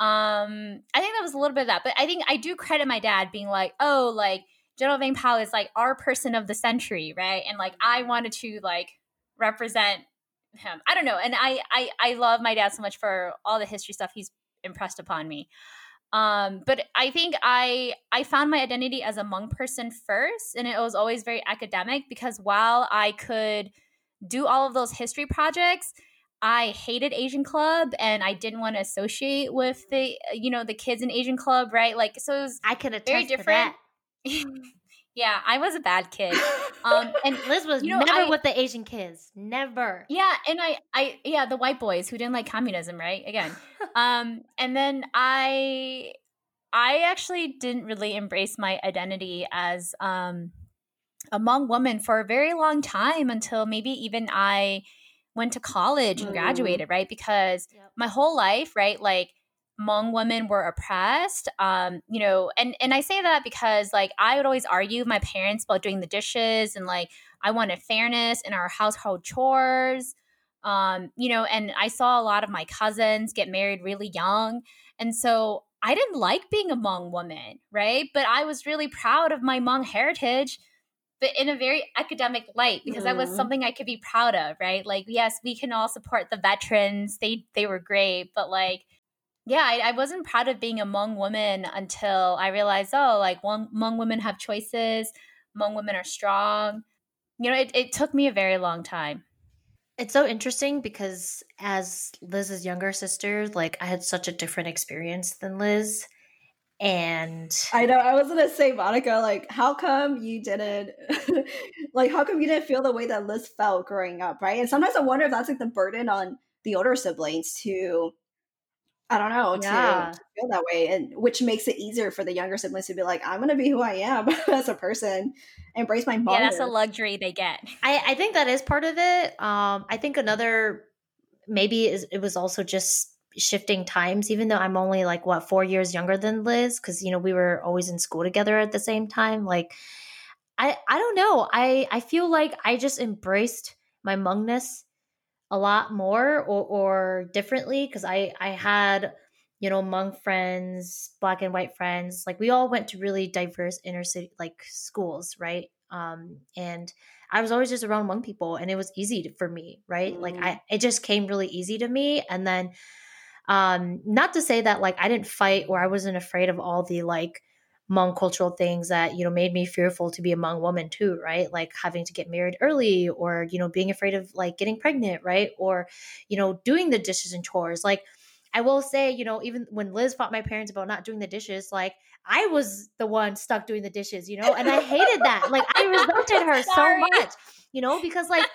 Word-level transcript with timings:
Um, 0.00 0.82
I 0.94 1.00
think 1.00 1.14
that 1.14 1.22
was 1.22 1.34
a 1.34 1.38
little 1.38 1.54
bit 1.54 1.62
of 1.62 1.66
that, 1.68 1.82
but 1.84 1.92
I 1.98 2.06
think 2.06 2.24
I 2.26 2.38
do 2.38 2.56
credit 2.56 2.88
my 2.88 3.00
dad 3.00 3.30
being 3.32 3.48
like, 3.48 3.74
"Oh, 3.80 4.10
like 4.14 4.42
General 4.78 4.98
Vang 4.98 5.14
Pao 5.14 5.36
is 5.38 5.52
like 5.52 5.70
our 5.76 5.94
person 5.94 6.34
of 6.34 6.46
the 6.46 6.54
century, 6.54 7.12
right? 7.16 7.42
And 7.46 7.58
like 7.58 7.74
I 7.82 8.02
wanted 8.02 8.32
to 8.32 8.60
like 8.62 8.88
represent 9.38 10.00
him. 10.54 10.80
I 10.88 10.94
don't 10.94 11.04
know. 11.04 11.18
And 11.18 11.34
I 11.38 11.60
I 11.70 11.90
I 12.00 12.14
love 12.14 12.40
my 12.42 12.54
dad 12.54 12.70
so 12.72 12.82
much 12.82 12.96
for 12.98 13.34
all 13.44 13.58
the 13.58 13.66
history 13.66 13.92
stuff 13.92 14.10
he's 14.14 14.30
impressed 14.64 14.98
upon 14.98 15.28
me. 15.28 15.48
Um, 16.12 16.62
but 16.66 16.86
I 16.94 17.10
think 17.10 17.36
I 17.42 17.94
I 18.10 18.24
found 18.24 18.50
my 18.50 18.60
identity 18.60 19.02
as 19.02 19.16
a 19.16 19.22
Hmong 19.22 19.50
person 19.50 19.90
first, 19.90 20.56
and 20.56 20.66
it 20.66 20.78
was 20.78 20.94
always 20.94 21.22
very 21.22 21.42
academic 21.46 22.04
because 22.08 22.38
while 22.40 22.88
I 22.90 23.12
could 23.12 23.70
do 24.26 24.46
all 24.46 24.66
of 24.66 24.74
those 24.74 24.92
history 24.92 25.26
projects, 25.26 25.94
I 26.42 26.68
hated 26.68 27.12
Asian 27.12 27.44
Club 27.44 27.90
and 27.98 28.22
I 28.22 28.34
didn't 28.34 28.60
want 28.60 28.76
to 28.76 28.80
associate 28.80 29.54
with 29.54 29.88
the 29.90 30.18
you 30.32 30.50
know 30.50 30.64
the 30.64 30.74
kids 30.74 31.02
in 31.02 31.10
Asian 31.10 31.36
Club, 31.36 31.72
right? 31.72 31.96
Like 31.96 32.14
so 32.18 32.38
it 32.38 32.42
was 32.42 32.60
I 32.64 32.72
attest 32.72 33.06
Very 33.06 33.26
to 33.26 33.36
different. 33.36 33.74
that. 34.24 34.44
yeah, 35.20 35.36
I 35.46 35.58
was 35.58 35.74
a 35.74 35.80
bad 35.80 36.10
kid. 36.10 36.36
Um, 36.82 37.12
and 37.26 37.36
Liz 37.46 37.66
was 37.66 37.82
You 37.84 37.90
know, 37.90 37.98
never 37.98 38.20
I- 38.22 38.28
with 38.30 38.42
the 38.42 38.58
Asian 38.58 38.84
kids. 38.84 39.30
Never. 39.36 40.06
yeah, 40.08 40.32
and 40.48 40.58
I, 40.58 40.78
I, 40.94 41.20
yeah, 41.24 41.44
the 41.44 41.58
white 41.58 41.78
boys 41.78 42.08
who 42.08 42.16
didn't 42.16 42.32
like 42.32 42.48
communism, 42.48 42.96
right? 42.98 43.22
Again, 43.26 43.54
um, 43.94 44.40
and 44.56 44.74
then 44.74 45.04
I, 45.12 46.14
I 46.72 47.02
actually 47.10 47.56
didn't 47.60 47.84
really 47.84 48.16
embrace 48.16 48.56
my 48.58 48.80
identity 48.82 49.46
as 49.52 49.94
um, 50.00 50.52
a 51.30 51.38
Hmong 51.38 51.68
woman 51.68 51.98
for 51.98 52.20
a 52.20 52.24
very 52.24 52.54
long 52.54 52.80
time 52.80 53.28
until 53.28 53.66
maybe 53.66 53.90
even 53.90 54.30
I 54.32 54.84
went 55.34 55.52
to 55.52 55.60
college 55.60 56.22
and 56.22 56.30
Mm. 56.30 56.34
graduated, 56.34 56.88
right? 56.88 57.08
Because 57.10 57.68
Yep. 57.74 57.92
my 57.94 58.06
whole 58.08 58.34
life, 58.34 58.74
right, 58.74 58.98
like 58.98 59.28
Hmong 59.80 60.12
women 60.12 60.46
were 60.48 60.62
oppressed. 60.62 61.48
Um, 61.58 62.00
you 62.08 62.20
know, 62.20 62.50
and 62.56 62.76
and 62.80 62.92
I 62.92 63.00
say 63.00 63.22
that 63.22 63.44
because 63.44 63.92
like 63.92 64.10
I 64.18 64.36
would 64.36 64.46
always 64.46 64.66
argue 64.66 65.00
with 65.00 65.08
my 65.08 65.20
parents 65.20 65.64
about 65.64 65.82
doing 65.82 66.00
the 66.00 66.06
dishes 66.06 66.76
and 66.76 66.86
like 66.86 67.10
I 67.42 67.50
wanted 67.52 67.80
fairness 67.82 68.42
in 68.42 68.52
our 68.52 68.68
household 68.68 69.24
chores. 69.24 70.14
Um, 70.62 71.10
you 71.16 71.30
know, 71.30 71.44
and 71.44 71.72
I 71.78 71.88
saw 71.88 72.20
a 72.20 72.22
lot 72.22 72.44
of 72.44 72.50
my 72.50 72.66
cousins 72.66 73.32
get 73.32 73.48
married 73.48 73.80
really 73.82 74.10
young. 74.12 74.60
And 74.98 75.16
so 75.16 75.64
I 75.82 75.94
didn't 75.94 76.18
like 76.20 76.50
being 76.50 76.70
a 76.70 76.76
Hmong 76.76 77.10
woman, 77.10 77.60
right? 77.72 78.08
But 78.12 78.26
I 78.26 78.44
was 78.44 78.66
really 78.66 78.88
proud 78.88 79.32
of 79.32 79.42
my 79.42 79.58
Hmong 79.60 79.86
heritage, 79.86 80.58
but 81.20 81.30
in 81.38 81.48
a 81.48 81.56
very 81.56 81.90
academic 81.96 82.46
light 82.54 82.82
because 82.84 83.04
that 83.04 83.16
was 83.16 83.30
Mhm. 83.30 83.36
something 83.36 83.64
I 83.64 83.72
could 83.72 83.86
be 83.86 83.98
proud 83.98 84.34
of, 84.34 84.56
right? 84.60 84.84
Like, 84.86 85.04
yes, 85.08 85.38
we 85.44 85.56
can 85.56 85.72
all 85.72 85.88
support 85.88 86.28
the 86.30 86.36
veterans. 86.38 87.18
They 87.18 87.46
they 87.54 87.66
were 87.66 87.78
great, 87.78 88.32
but 88.34 88.50
like 88.50 88.84
yeah, 89.50 89.64
I, 89.64 89.80
I 89.88 89.92
wasn't 89.92 90.28
proud 90.28 90.46
of 90.46 90.60
being 90.60 90.78
a 90.78 90.86
Hmong 90.86 91.16
woman 91.16 91.64
until 91.74 92.36
I 92.38 92.48
realized, 92.48 92.90
oh, 92.94 93.18
like 93.18 93.42
one, 93.42 93.66
Hmong 93.74 93.98
women 93.98 94.20
have 94.20 94.38
choices. 94.38 95.12
Hmong 95.58 95.74
women 95.74 95.96
are 95.96 96.04
strong. 96.04 96.84
You 97.40 97.50
know, 97.50 97.56
it, 97.56 97.72
it 97.74 97.90
took 97.90 98.14
me 98.14 98.28
a 98.28 98.32
very 98.32 98.58
long 98.58 98.84
time. 98.84 99.24
It's 99.98 100.12
so 100.12 100.24
interesting 100.24 100.82
because 100.82 101.42
as 101.58 102.12
Liz's 102.22 102.64
younger 102.64 102.92
sister, 102.92 103.48
like 103.48 103.76
I 103.80 103.86
had 103.86 104.04
such 104.04 104.28
a 104.28 104.32
different 104.32 104.68
experience 104.68 105.34
than 105.38 105.58
Liz. 105.58 106.06
And 106.78 107.50
I 107.72 107.86
know. 107.86 107.98
I 107.98 108.14
was 108.14 108.28
gonna 108.28 108.48
say, 108.48 108.70
Monica, 108.70 109.18
like, 109.20 109.50
how 109.50 109.74
come 109.74 110.18
you 110.18 110.44
didn't, 110.44 110.92
like, 111.92 112.12
how 112.12 112.24
come 112.24 112.40
you 112.40 112.46
didn't 112.46 112.68
feel 112.68 112.82
the 112.82 112.92
way 112.92 113.06
that 113.06 113.26
Liz 113.26 113.50
felt 113.56 113.86
growing 113.86 114.22
up, 114.22 114.40
right? 114.40 114.60
And 114.60 114.68
sometimes 114.68 114.94
I 114.94 115.00
wonder 115.00 115.24
if 115.24 115.32
that's 115.32 115.48
like 115.48 115.58
the 115.58 115.66
burden 115.66 116.08
on 116.08 116.38
the 116.62 116.76
older 116.76 116.94
siblings 116.94 117.54
to, 117.64 118.12
I 119.10 119.18
don't 119.18 119.30
know, 119.30 119.56
to- 119.56 119.62
Yeah. 119.66 120.12
to, 120.14 120.20
feel 120.36 120.48
that 120.50 120.62
way, 120.72 120.88
and 120.88 121.12
which 121.16 121.42
makes 121.42 121.66
it 121.68 121.76
easier 121.76 122.10
for 122.10 122.24
the 122.24 122.32
younger 122.32 122.56
siblings 122.56 122.86
to 122.86 122.94
be 122.94 123.02
like, 123.02 123.20
I'm 123.26 123.40
gonna 123.40 123.56
be 123.56 123.68
who 123.68 123.82
I 123.82 123.94
am 123.94 124.28
as 124.48 124.68
a 124.68 124.74
person, 124.74 125.34
embrace 125.74 126.06
my 126.06 126.16
mom. 126.16 126.34
Yeah, 126.34 126.40
that's 126.42 126.60
a 126.60 126.66
luxury 126.66 127.16
they 127.16 127.32
get. 127.32 127.60
I, 127.82 128.00
I 128.06 128.14
think 128.14 128.34
that 128.34 128.48
is 128.48 128.62
part 128.62 128.84
of 128.84 128.94
it. 128.96 129.42
Um, 129.42 129.84
I 129.90 129.98
think 130.00 130.16
another 130.16 130.84
maybe 131.48 131.88
is 131.88 132.06
it 132.12 132.20
was 132.20 132.36
also 132.36 132.62
just 132.62 133.12
shifting 133.36 133.84
times 133.84 134.30
even 134.30 134.48
though 134.48 134.56
i'm 134.56 134.76
only 134.76 135.04
like 135.04 135.24
what 135.24 135.48
four 135.48 135.62
years 135.62 135.94
younger 135.94 136.16
than 136.16 136.42
liz 136.44 136.80
because 136.80 137.02
you 137.02 137.10
know 137.10 137.18
we 137.18 137.32
were 137.32 137.62
always 137.62 137.88
in 137.88 137.98
school 137.98 138.22
together 138.24 138.58
at 138.58 138.72
the 138.72 138.78
same 138.78 139.06
time 139.06 139.44
like 139.44 139.72
i 140.58 140.76
i 140.88 140.98
don't 140.98 141.14
know 141.14 141.48
i 141.52 141.86
i 141.92 142.00
feel 142.00 142.28
like 142.30 142.54
i 142.64 142.76
just 142.76 142.98
embraced 142.98 143.76
my 144.02 144.16
Hmongness 144.16 144.82
a 145.50 145.58
lot 145.58 145.92
more 145.92 146.40
or 146.40 146.64
or 146.64 147.24
differently 147.32 147.86
because 147.86 148.04
i 148.04 148.32
i 148.40 148.50
had 148.50 149.12
you 149.58 149.68
know 149.68 149.82
Hmong 149.82 150.20
friends 150.22 151.10
black 151.20 151.42
and 151.42 151.52
white 151.52 151.76
friends 151.76 152.24
like 152.26 152.40
we 152.40 152.50
all 152.50 152.68
went 152.68 152.88
to 152.88 152.98
really 152.98 153.26
diverse 153.26 153.78
inner 153.84 154.04
city 154.04 154.32
like 154.38 154.62
schools 154.64 155.36
right 155.38 155.66
um 155.90 156.38
and 156.56 156.92
I 157.32 157.42
was 157.42 157.52
always 157.52 157.70
just 157.70 157.84
around 157.84 158.08
Hmong 158.08 158.22
people 158.22 158.56
and 158.56 158.70
it 158.70 158.76
was 158.76 158.92
easy 158.96 159.22
to, 159.22 159.32
for 159.34 159.48
me, 159.48 159.80
right? 159.86 160.16
Mm. 160.16 160.20
Like 160.20 160.36
I 160.36 160.60
it 160.68 160.80
just 160.80 161.02
came 161.02 161.26
really 161.26 161.46
easy 161.46 161.78
to 161.78 161.88
me 161.88 162.24
and 162.28 162.46
then 162.46 162.70
um 163.48 164.00
not 164.04 164.32
to 164.34 164.42
say 164.42 164.60
that 164.62 164.80
like 164.80 164.96
I 164.98 165.08
didn't 165.08 165.26
fight 165.26 165.66
or 165.68 165.78
I 165.78 165.86
wasn't 165.86 166.16
afraid 166.16 166.48
of 166.48 166.58
all 166.58 166.82
the 166.82 167.02
like 167.02 167.40
Hmong 167.90 168.16
cultural 168.16 168.50
things 168.50 168.88
that 168.88 169.16
you 169.16 169.24
know 169.24 169.30
made 169.30 169.52
me 169.52 169.66
fearful 169.66 170.10
to 170.12 170.22
be 170.22 170.32
a 170.32 170.36
Hmong 170.36 170.60
woman 170.60 170.88
too, 170.88 171.18
right? 171.22 171.52
Like 171.52 171.72
having 171.82 172.04
to 172.04 172.12
get 172.12 172.30
married 172.30 172.56
early, 172.60 173.08
or 173.08 173.46
you 173.50 173.58
know 173.58 173.68
being 173.68 173.90
afraid 173.90 174.14
of 174.14 174.30
like 174.34 174.58
getting 174.58 174.78
pregnant, 174.78 175.22
right? 175.24 175.50
Or 175.58 175.88
you 176.28 176.36
know 176.36 176.60
doing 176.64 176.90
the 176.90 176.98
dishes 176.98 177.32
and 177.32 177.44
chores. 177.44 177.82
Like 177.84 178.02
I 178.52 178.62
will 178.62 178.82
say, 178.82 179.12
you 179.12 179.24
know, 179.24 179.40
even 179.42 179.66
when 179.70 179.92
Liz 179.92 180.14
fought 180.14 180.32
my 180.32 180.42
parents 180.42 180.70
about 180.72 180.88
not 180.88 181.04
doing 181.04 181.20
the 181.20 181.26
dishes, 181.26 181.70
like 181.70 181.94
I 182.26 182.46
was 182.46 182.88
the 182.98 183.06
one 183.06 183.36
stuck 183.36 183.66
doing 183.66 183.82
the 183.82 183.90
dishes, 183.90 184.28
you 184.28 184.40
know, 184.40 184.54
and 184.54 184.68
I 184.68 184.80
hated 184.80 185.20
that. 185.20 185.50
Like 185.50 185.64
I 185.74 185.84
resented 186.26 186.46
her 186.46 186.62
so 186.62 186.98
much, 186.98 187.32
you 187.72 187.80
know, 187.80 188.02
because 188.02 188.28
like 188.28 188.46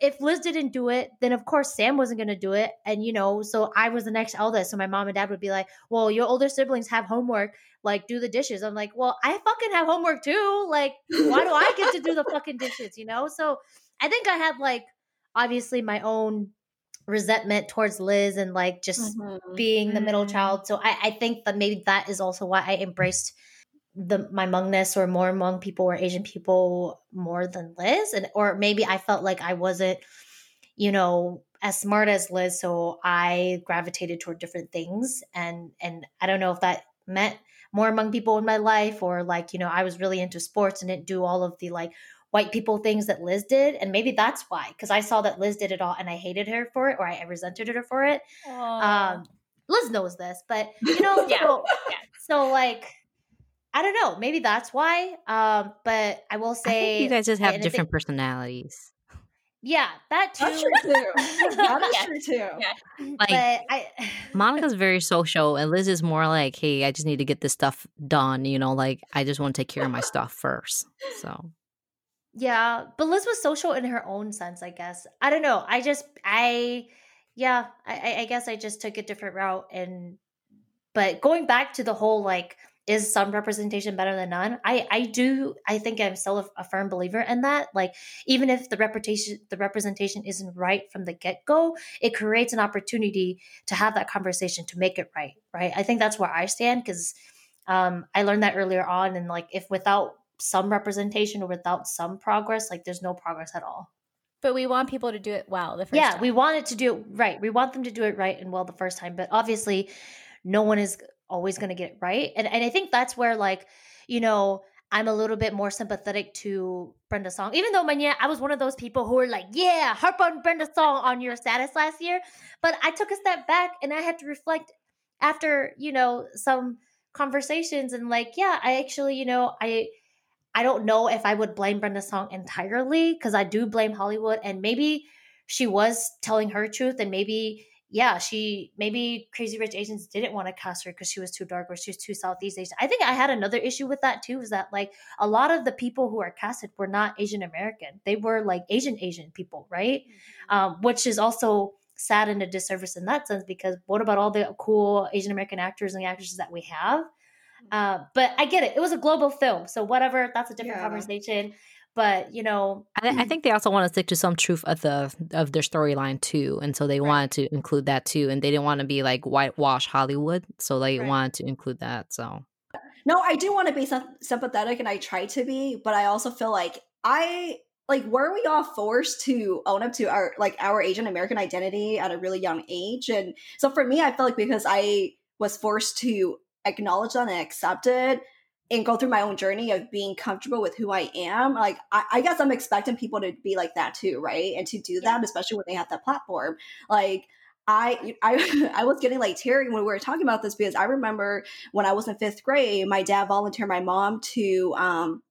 if 0.00 0.20
Liz 0.20 0.40
didn't 0.40 0.72
do 0.72 0.90
it, 0.90 1.10
then 1.20 1.32
of 1.32 1.44
course 1.44 1.74
Sam 1.74 1.96
wasn't 1.96 2.18
going 2.18 2.28
to 2.28 2.36
do 2.36 2.52
it. 2.52 2.70
And, 2.84 3.04
you 3.04 3.12
know, 3.12 3.42
so 3.42 3.72
I 3.74 3.88
was 3.88 4.04
the 4.04 4.10
next 4.10 4.34
eldest. 4.38 4.70
So 4.70 4.76
my 4.76 4.86
mom 4.86 5.08
and 5.08 5.14
dad 5.14 5.30
would 5.30 5.40
be 5.40 5.50
like, 5.50 5.68
well, 5.88 6.10
your 6.10 6.26
older 6.26 6.48
siblings 6.48 6.88
have 6.88 7.06
homework. 7.06 7.54
Like, 7.82 8.06
do 8.06 8.20
the 8.20 8.28
dishes. 8.28 8.62
I'm 8.62 8.74
like, 8.74 8.92
well, 8.94 9.16
I 9.22 9.32
fucking 9.32 9.72
have 9.72 9.86
homework 9.86 10.22
too. 10.22 10.66
Like, 10.68 10.92
why 11.10 11.44
do 11.44 11.50
I 11.50 11.72
get 11.76 11.94
to 11.94 12.00
do 12.00 12.14
the 12.14 12.24
fucking 12.24 12.58
dishes, 12.58 12.98
you 12.98 13.06
know? 13.06 13.28
So 13.28 13.58
I 14.00 14.08
think 14.08 14.28
I 14.28 14.36
had 14.36 14.58
like, 14.58 14.84
obviously, 15.34 15.82
my 15.82 16.00
own 16.00 16.50
resentment 17.06 17.68
towards 17.68 18.00
Liz 18.00 18.36
and 18.36 18.52
like 18.52 18.82
just 18.82 19.16
mm-hmm. 19.16 19.54
being 19.54 19.94
the 19.94 20.00
middle 20.00 20.24
mm-hmm. 20.24 20.32
child. 20.32 20.66
So 20.66 20.80
I, 20.82 20.96
I 21.04 21.10
think 21.12 21.44
that 21.44 21.56
maybe 21.56 21.84
that 21.86 22.08
is 22.08 22.20
also 22.20 22.46
why 22.46 22.64
I 22.66 22.76
embraced 22.76 23.32
the 23.96 24.28
my 24.30 24.46
Hmongness 24.46 24.96
or 24.96 25.06
more 25.06 25.32
Hmong 25.32 25.60
people 25.60 25.86
or 25.86 25.94
Asian 25.94 26.22
people 26.22 27.00
more 27.12 27.46
than 27.46 27.74
Liz. 27.78 28.12
And 28.12 28.28
or 28.34 28.56
maybe 28.56 28.84
I 28.84 28.98
felt 28.98 29.24
like 29.24 29.40
I 29.40 29.54
wasn't, 29.54 29.98
you 30.76 30.92
know, 30.92 31.42
as 31.62 31.80
smart 31.80 32.08
as 32.08 32.30
Liz. 32.30 32.60
So 32.60 33.00
I 33.02 33.62
gravitated 33.64 34.20
toward 34.20 34.38
different 34.38 34.70
things. 34.70 35.22
And 35.34 35.70
and 35.80 36.06
I 36.20 36.26
don't 36.26 36.40
know 36.40 36.52
if 36.52 36.60
that 36.60 36.82
meant 37.06 37.36
more 37.72 37.90
Hmong 37.90 38.12
people 38.12 38.38
in 38.38 38.44
my 38.44 38.58
life 38.58 39.02
or 39.02 39.22
like, 39.22 39.52
you 39.52 39.58
know, 39.58 39.68
I 39.68 39.82
was 39.82 39.98
really 39.98 40.20
into 40.20 40.40
sports 40.40 40.82
and 40.82 40.90
didn't 40.90 41.06
do 41.06 41.24
all 41.24 41.42
of 41.42 41.58
the 41.58 41.70
like 41.70 41.92
white 42.30 42.52
people 42.52 42.78
things 42.78 43.06
that 43.06 43.22
Liz 43.22 43.44
did. 43.44 43.76
And 43.76 43.92
maybe 43.92 44.12
that's 44.12 44.44
why, 44.48 44.68
because 44.68 44.90
I 44.90 45.00
saw 45.00 45.22
that 45.22 45.38
Liz 45.40 45.56
did 45.56 45.72
it 45.72 45.80
all 45.80 45.96
and 45.98 46.10
I 46.10 46.16
hated 46.16 46.48
her 46.48 46.68
for 46.72 46.90
it 46.90 46.96
or 46.98 47.06
I 47.06 47.22
resented 47.22 47.68
her 47.68 47.82
for 47.82 48.04
it. 48.04 48.20
Um, 48.46 49.24
Liz 49.68 49.90
knows 49.90 50.16
this, 50.16 50.42
but 50.48 50.70
you 50.82 51.00
know, 51.02 51.26
yeah. 51.28 51.40
So, 51.40 51.64
yeah. 51.90 51.96
so 52.20 52.48
like, 52.50 52.92
I 53.76 53.82
don't 53.82 53.94
know. 53.94 54.18
Maybe 54.18 54.38
that's 54.38 54.72
why. 54.72 55.16
Um, 55.26 55.72
but 55.84 56.24
I 56.30 56.38
will 56.38 56.54
say 56.54 57.00
I 57.00 57.02
you 57.02 57.08
guys 57.10 57.26
just 57.26 57.42
have 57.42 57.60
different 57.60 57.90
personalities. 57.90 58.92
Yeah, 59.62 59.88
that 60.10 60.32
too. 60.34 60.44
That's 60.44 60.62
true 60.62 60.70
too. 60.82 61.06
That's 61.56 61.94
yeah. 61.94 62.06
true 62.06 62.20
too. 62.20 62.48
Yeah. 62.60 63.14
Like, 63.18 63.28
but 63.28 63.64
I, 63.68 63.86
Monica's 64.32 64.74
very 64.74 65.00
social, 65.00 65.56
and 65.56 65.70
Liz 65.70 65.88
is 65.88 66.02
more 66.02 66.26
like, 66.26 66.56
"Hey, 66.56 66.84
I 66.84 66.92
just 66.92 67.04
need 67.04 67.18
to 67.18 67.24
get 67.24 67.40
this 67.40 67.52
stuff 67.52 67.86
done." 68.06 68.44
You 68.44 68.58
know, 68.58 68.72
like 68.72 69.00
I 69.12 69.24
just 69.24 69.40
want 69.40 69.54
to 69.54 69.60
take 69.60 69.68
care 69.68 69.84
of 69.84 69.90
my 69.90 70.00
stuff 70.00 70.32
first. 70.32 70.86
So 71.20 71.50
yeah, 72.38 72.84
but 72.98 73.08
Liz 73.08 73.24
was 73.26 73.40
social 73.42 73.72
in 73.72 73.86
her 73.86 74.06
own 74.06 74.30
sense, 74.30 74.62
I 74.62 74.68
guess. 74.68 75.06
I 75.22 75.30
don't 75.30 75.40
know. 75.40 75.64
I 75.66 75.80
just, 75.80 76.04
I, 76.22 76.88
yeah, 77.34 77.68
I, 77.86 78.16
I 78.18 78.24
guess 78.26 78.46
I 78.46 78.56
just 78.56 78.82
took 78.82 78.98
a 78.98 79.02
different 79.02 79.34
route. 79.34 79.66
And, 79.72 80.18
but 80.92 81.22
going 81.22 81.46
back 81.46 81.72
to 81.74 81.84
the 81.84 81.94
whole 81.94 82.22
like, 82.22 82.58
is 82.86 83.12
some 83.12 83.32
representation 83.32 83.96
better 83.96 84.14
than 84.14 84.30
none? 84.30 84.58
I, 84.64 84.86
I 84.90 85.00
do. 85.02 85.54
I 85.66 85.78
think 85.78 86.00
I'm 86.00 86.16
still 86.16 86.38
a, 86.38 86.46
a 86.58 86.64
firm 86.64 86.88
believer 86.88 87.20
in 87.20 87.40
that. 87.40 87.68
Like, 87.74 87.94
even 88.26 88.48
if 88.48 88.68
the 88.68 88.76
reputation, 88.76 89.38
the 89.50 89.56
representation 89.56 90.22
isn't 90.24 90.56
right 90.56 90.82
from 90.92 91.04
the 91.04 91.12
get 91.12 91.42
go, 91.46 91.76
it 92.00 92.14
creates 92.14 92.52
an 92.52 92.60
opportunity 92.60 93.40
to 93.66 93.74
have 93.74 93.94
that 93.94 94.08
conversation 94.08 94.64
to 94.66 94.78
make 94.78 94.98
it 94.98 95.10
right. 95.16 95.34
Right. 95.52 95.72
I 95.76 95.82
think 95.82 95.98
that's 95.98 96.18
where 96.18 96.30
I 96.30 96.46
stand 96.46 96.84
because 96.84 97.14
um, 97.66 98.06
I 98.14 98.22
learned 98.22 98.44
that 98.44 98.56
earlier 98.56 98.86
on. 98.86 99.16
And 99.16 99.26
like, 99.26 99.48
if 99.52 99.66
without 99.68 100.12
some 100.38 100.70
representation 100.70 101.42
or 101.42 101.48
without 101.48 101.86
some 101.86 102.18
progress, 102.18 102.70
like 102.70 102.84
there's 102.84 103.02
no 103.02 103.14
progress 103.14 103.52
at 103.54 103.62
all. 103.62 103.90
But 104.42 104.54
we 104.54 104.66
want 104.66 104.88
people 104.88 105.10
to 105.10 105.18
do 105.18 105.32
it 105.32 105.46
well 105.48 105.76
the 105.76 105.86
first 105.86 105.96
yeah, 105.96 106.12
time. 106.12 106.20
we 106.20 106.30
want 106.30 106.56
it 106.56 106.66
to 106.66 106.76
do 106.76 106.94
it 106.94 107.04
right. 107.10 107.40
We 107.40 107.50
want 107.50 107.72
them 107.72 107.82
to 107.84 107.90
do 107.90 108.04
it 108.04 108.16
right 108.16 108.38
and 108.38 108.52
well 108.52 108.64
the 108.64 108.74
first 108.74 108.98
time. 108.98 109.16
But 109.16 109.28
obviously, 109.32 109.88
no 110.44 110.62
one 110.62 110.78
is 110.78 110.98
always 111.28 111.58
going 111.58 111.70
to 111.70 111.74
get 111.74 111.92
it 111.92 111.98
right. 112.00 112.32
And, 112.36 112.46
and 112.46 112.64
I 112.64 112.68
think 112.68 112.90
that's 112.90 113.16
where, 113.16 113.36
like, 113.36 113.66
you 114.06 114.20
know, 114.20 114.62
I'm 114.92 115.08
a 115.08 115.14
little 115.14 115.36
bit 115.36 115.52
more 115.52 115.70
sympathetic 115.70 116.32
to 116.34 116.94
Brenda 117.10 117.30
Song. 117.30 117.54
Even 117.54 117.72
though, 117.72 117.82
man, 117.82 118.00
yeah, 118.00 118.14
I 118.20 118.28
was 118.28 118.40
one 118.40 118.52
of 118.52 118.58
those 118.58 118.76
people 118.76 119.06
who 119.06 119.16
were 119.16 119.26
like, 119.26 119.46
yeah, 119.52 119.94
harp 119.94 120.20
on 120.20 120.42
Brenda 120.42 120.68
Song 120.74 121.02
on 121.04 121.20
your 121.20 121.36
status 121.36 121.74
last 121.74 122.00
year. 122.00 122.20
But 122.62 122.76
I 122.82 122.92
took 122.92 123.10
a 123.10 123.16
step 123.16 123.46
back 123.46 123.72
and 123.82 123.92
I 123.92 124.00
had 124.00 124.18
to 124.20 124.26
reflect 124.26 124.72
after, 125.20 125.72
you 125.76 125.92
know, 125.92 126.26
some 126.34 126.78
conversations 127.14 127.92
and 127.94 128.08
like, 128.08 128.34
yeah, 128.36 128.60
I 128.62 128.78
actually, 128.78 129.16
you 129.16 129.24
know, 129.24 129.54
I 129.60 129.88
I 130.54 130.62
don't 130.62 130.84
know 130.86 131.08
if 131.08 131.26
I 131.26 131.34
would 131.34 131.54
blame 131.54 131.80
Brenda 131.80 132.00
Song 132.00 132.28
entirely 132.30 133.12
because 133.12 133.34
I 133.34 133.44
do 133.44 133.66
blame 133.66 133.92
Hollywood 133.92 134.38
and 134.42 134.62
maybe 134.62 135.04
she 135.46 135.66
was 135.66 136.10
telling 136.22 136.50
her 136.50 136.68
truth 136.68 136.96
and 136.98 137.10
maybe 137.10 137.66
yeah 137.90 138.18
she 138.18 138.72
maybe 138.76 139.28
Crazy 139.34 139.58
Rich 139.58 139.74
Asians 139.74 140.06
didn't 140.06 140.32
want 140.32 140.48
to 140.48 140.52
cast 140.52 140.84
her 140.84 140.92
because 140.92 141.10
she 141.10 141.20
was 141.20 141.30
too 141.30 141.44
dark 141.44 141.68
or 141.70 141.76
she 141.76 141.90
was 141.90 141.96
too 141.96 142.14
Southeast 142.14 142.58
Asian. 142.58 142.76
I 142.80 142.86
think 142.86 143.02
I 143.02 143.12
had 143.12 143.30
another 143.30 143.58
issue 143.58 143.86
with 143.86 144.00
that 144.00 144.22
too 144.22 144.40
is 144.40 144.50
that 144.50 144.68
like 144.72 144.92
a 145.18 145.26
lot 145.26 145.50
of 145.50 145.64
the 145.64 145.72
people 145.72 146.10
who 146.10 146.20
are 146.20 146.30
casted 146.30 146.70
were 146.76 146.86
not 146.86 147.14
Asian 147.18 147.42
American 147.42 148.00
they 148.04 148.16
were 148.16 148.42
like 148.44 148.64
Asian 148.68 148.98
Asian 149.00 149.30
people 149.32 149.66
right 149.70 150.02
mm-hmm. 150.02 150.56
um, 150.56 150.76
which 150.82 151.06
is 151.06 151.18
also 151.18 151.72
sad 151.96 152.28
and 152.28 152.42
a 152.42 152.46
disservice 152.46 152.96
in 152.96 153.06
that 153.06 153.26
sense 153.26 153.42
because 153.46 153.76
what 153.86 154.00
about 154.00 154.18
all 154.18 154.30
the 154.30 154.54
cool 154.58 155.08
Asian 155.12 155.32
American 155.32 155.58
actors 155.58 155.94
and 155.94 156.04
actresses 156.04 156.36
that 156.36 156.52
we 156.52 156.62
have 156.62 157.04
uh, 157.72 157.98
but 158.14 158.32
I 158.38 158.46
get 158.46 158.62
it. 158.62 158.76
It 158.76 158.80
was 158.80 158.92
a 158.92 158.98
global 158.98 159.30
film, 159.30 159.66
so 159.66 159.82
whatever. 159.82 160.30
That's 160.34 160.50
a 160.50 160.54
different 160.54 160.78
yeah. 160.78 160.82
conversation. 160.82 161.52
But 161.96 162.34
you 162.34 162.42
know, 162.42 162.86
I, 163.02 163.08
I, 163.08 163.12
mm. 163.12 163.28
think 163.28 163.42
they 163.42 163.52
also 163.52 163.70
want 163.70 163.86
to 163.86 163.88
stick 163.88 164.08
to 164.08 164.16
some 164.16 164.36
truth 164.36 164.62
of 164.64 164.82
the 164.82 165.12
of 165.32 165.52
their 165.52 165.62
storyline 165.62 166.20
too, 166.20 166.60
and 166.62 166.76
so 166.76 166.86
they 166.86 167.00
right. 167.00 167.08
wanted 167.08 167.30
to 167.32 167.54
include 167.54 167.86
that 167.86 168.04
too. 168.04 168.28
And 168.28 168.42
they 168.42 168.50
didn't 168.50 168.64
want 168.64 168.80
to 168.80 168.86
be 168.86 169.02
like 169.02 169.24
whitewash 169.24 169.86
Hollywood, 169.86 170.44
so 170.58 170.78
they 170.78 170.98
right. 170.98 171.08
wanted 171.08 171.32
to 171.34 171.46
include 171.46 171.80
that. 171.80 172.12
So, 172.12 172.44
no, 173.06 173.18
I 173.20 173.34
do 173.34 173.52
want 173.54 173.68
to 173.68 173.74
be 173.74 173.88
sympathetic, 174.20 174.78
and 174.78 174.86
I 174.86 174.98
try 174.98 175.24
to 175.24 175.44
be, 175.46 175.80
but 175.82 175.94
I 175.94 176.04
also 176.04 176.30
feel 176.30 176.52
like 176.52 176.78
I 177.02 177.60
like 177.88 178.04
were 178.04 178.34
we 178.34 178.44
all 178.44 178.64
forced 178.64 179.22
to 179.22 179.62
own 179.64 179.82
up 179.82 179.94
to 179.94 180.04
our 180.04 180.34
like 180.36 180.54
our 180.60 180.82
Asian 180.82 181.06
American 181.06 181.38
identity 181.38 181.98
at 181.98 182.12
a 182.12 182.18
really 182.18 182.40
young 182.40 182.62
age, 182.68 183.08
and 183.08 183.32
so 183.56 183.70
for 183.70 183.84
me, 183.84 184.02
I 184.02 184.12
feel 184.12 184.26
like 184.26 184.36
because 184.36 184.66
I 184.68 185.12
was 185.38 185.56
forced 185.56 185.96
to 185.98 186.36
acknowledge 186.66 187.14
that 187.14 187.28
and 187.28 187.40
accept 187.40 187.86
it 187.86 188.20
and 188.70 188.84
go 188.84 188.96
through 188.96 189.10
my 189.10 189.22
own 189.22 189.36
journey 189.36 189.70
of 189.70 189.90
being 189.90 190.14
comfortable 190.16 190.60
with 190.60 190.76
who 190.76 190.90
I 190.90 191.10
am. 191.14 191.54
Like, 191.54 191.78
I, 191.92 192.04
I 192.12 192.20
guess 192.20 192.40
I'm 192.40 192.50
expecting 192.50 192.96
people 192.96 193.20
to 193.20 193.32
be 193.44 193.56
like 193.56 193.74
that 193.74 193.94
too, 193.94 194.20
right? 194.20 194.54
And 194.56 194.66
to 194.68 194.78
do 194.78 194.94
yeah. 194.94 195.00
that, 195.04 195.24
especially 195.24 195.58
when 195.58 195.64
they 195.68 195.74
have 195.74 195.88
that 195.90 196.04
platform. 196.04 196.56
Like, 196.88 197.26
I, 197.68 198.16
I 198.22 198.70
I 198.74 198.84
was 198.84 199.00
getting 199.00 199.18
like 199.18 199.36
teary 199.36 199.68
when 199.68 199.82
we 199.82 199.86
were 199.86 199.98
talking 199.98 200.22
about 200.22 200.42
this 200.42 200.54
because 200.54 200.74
I 200.74 200.84
remember 200.84 201.44
when 201.72 201.86
I 201.86 201.92
was 201.92 202.08
in 202.08 202.16
fifth 202.16 202.42
grade, 202.42 202.86
my 202.88 203.02
dad 203.02 203.28
volunteered 203.28 203.68
my 203.68 203.80
mom 203.80 204.20
to 204.34 204.74
um 204.76 205.22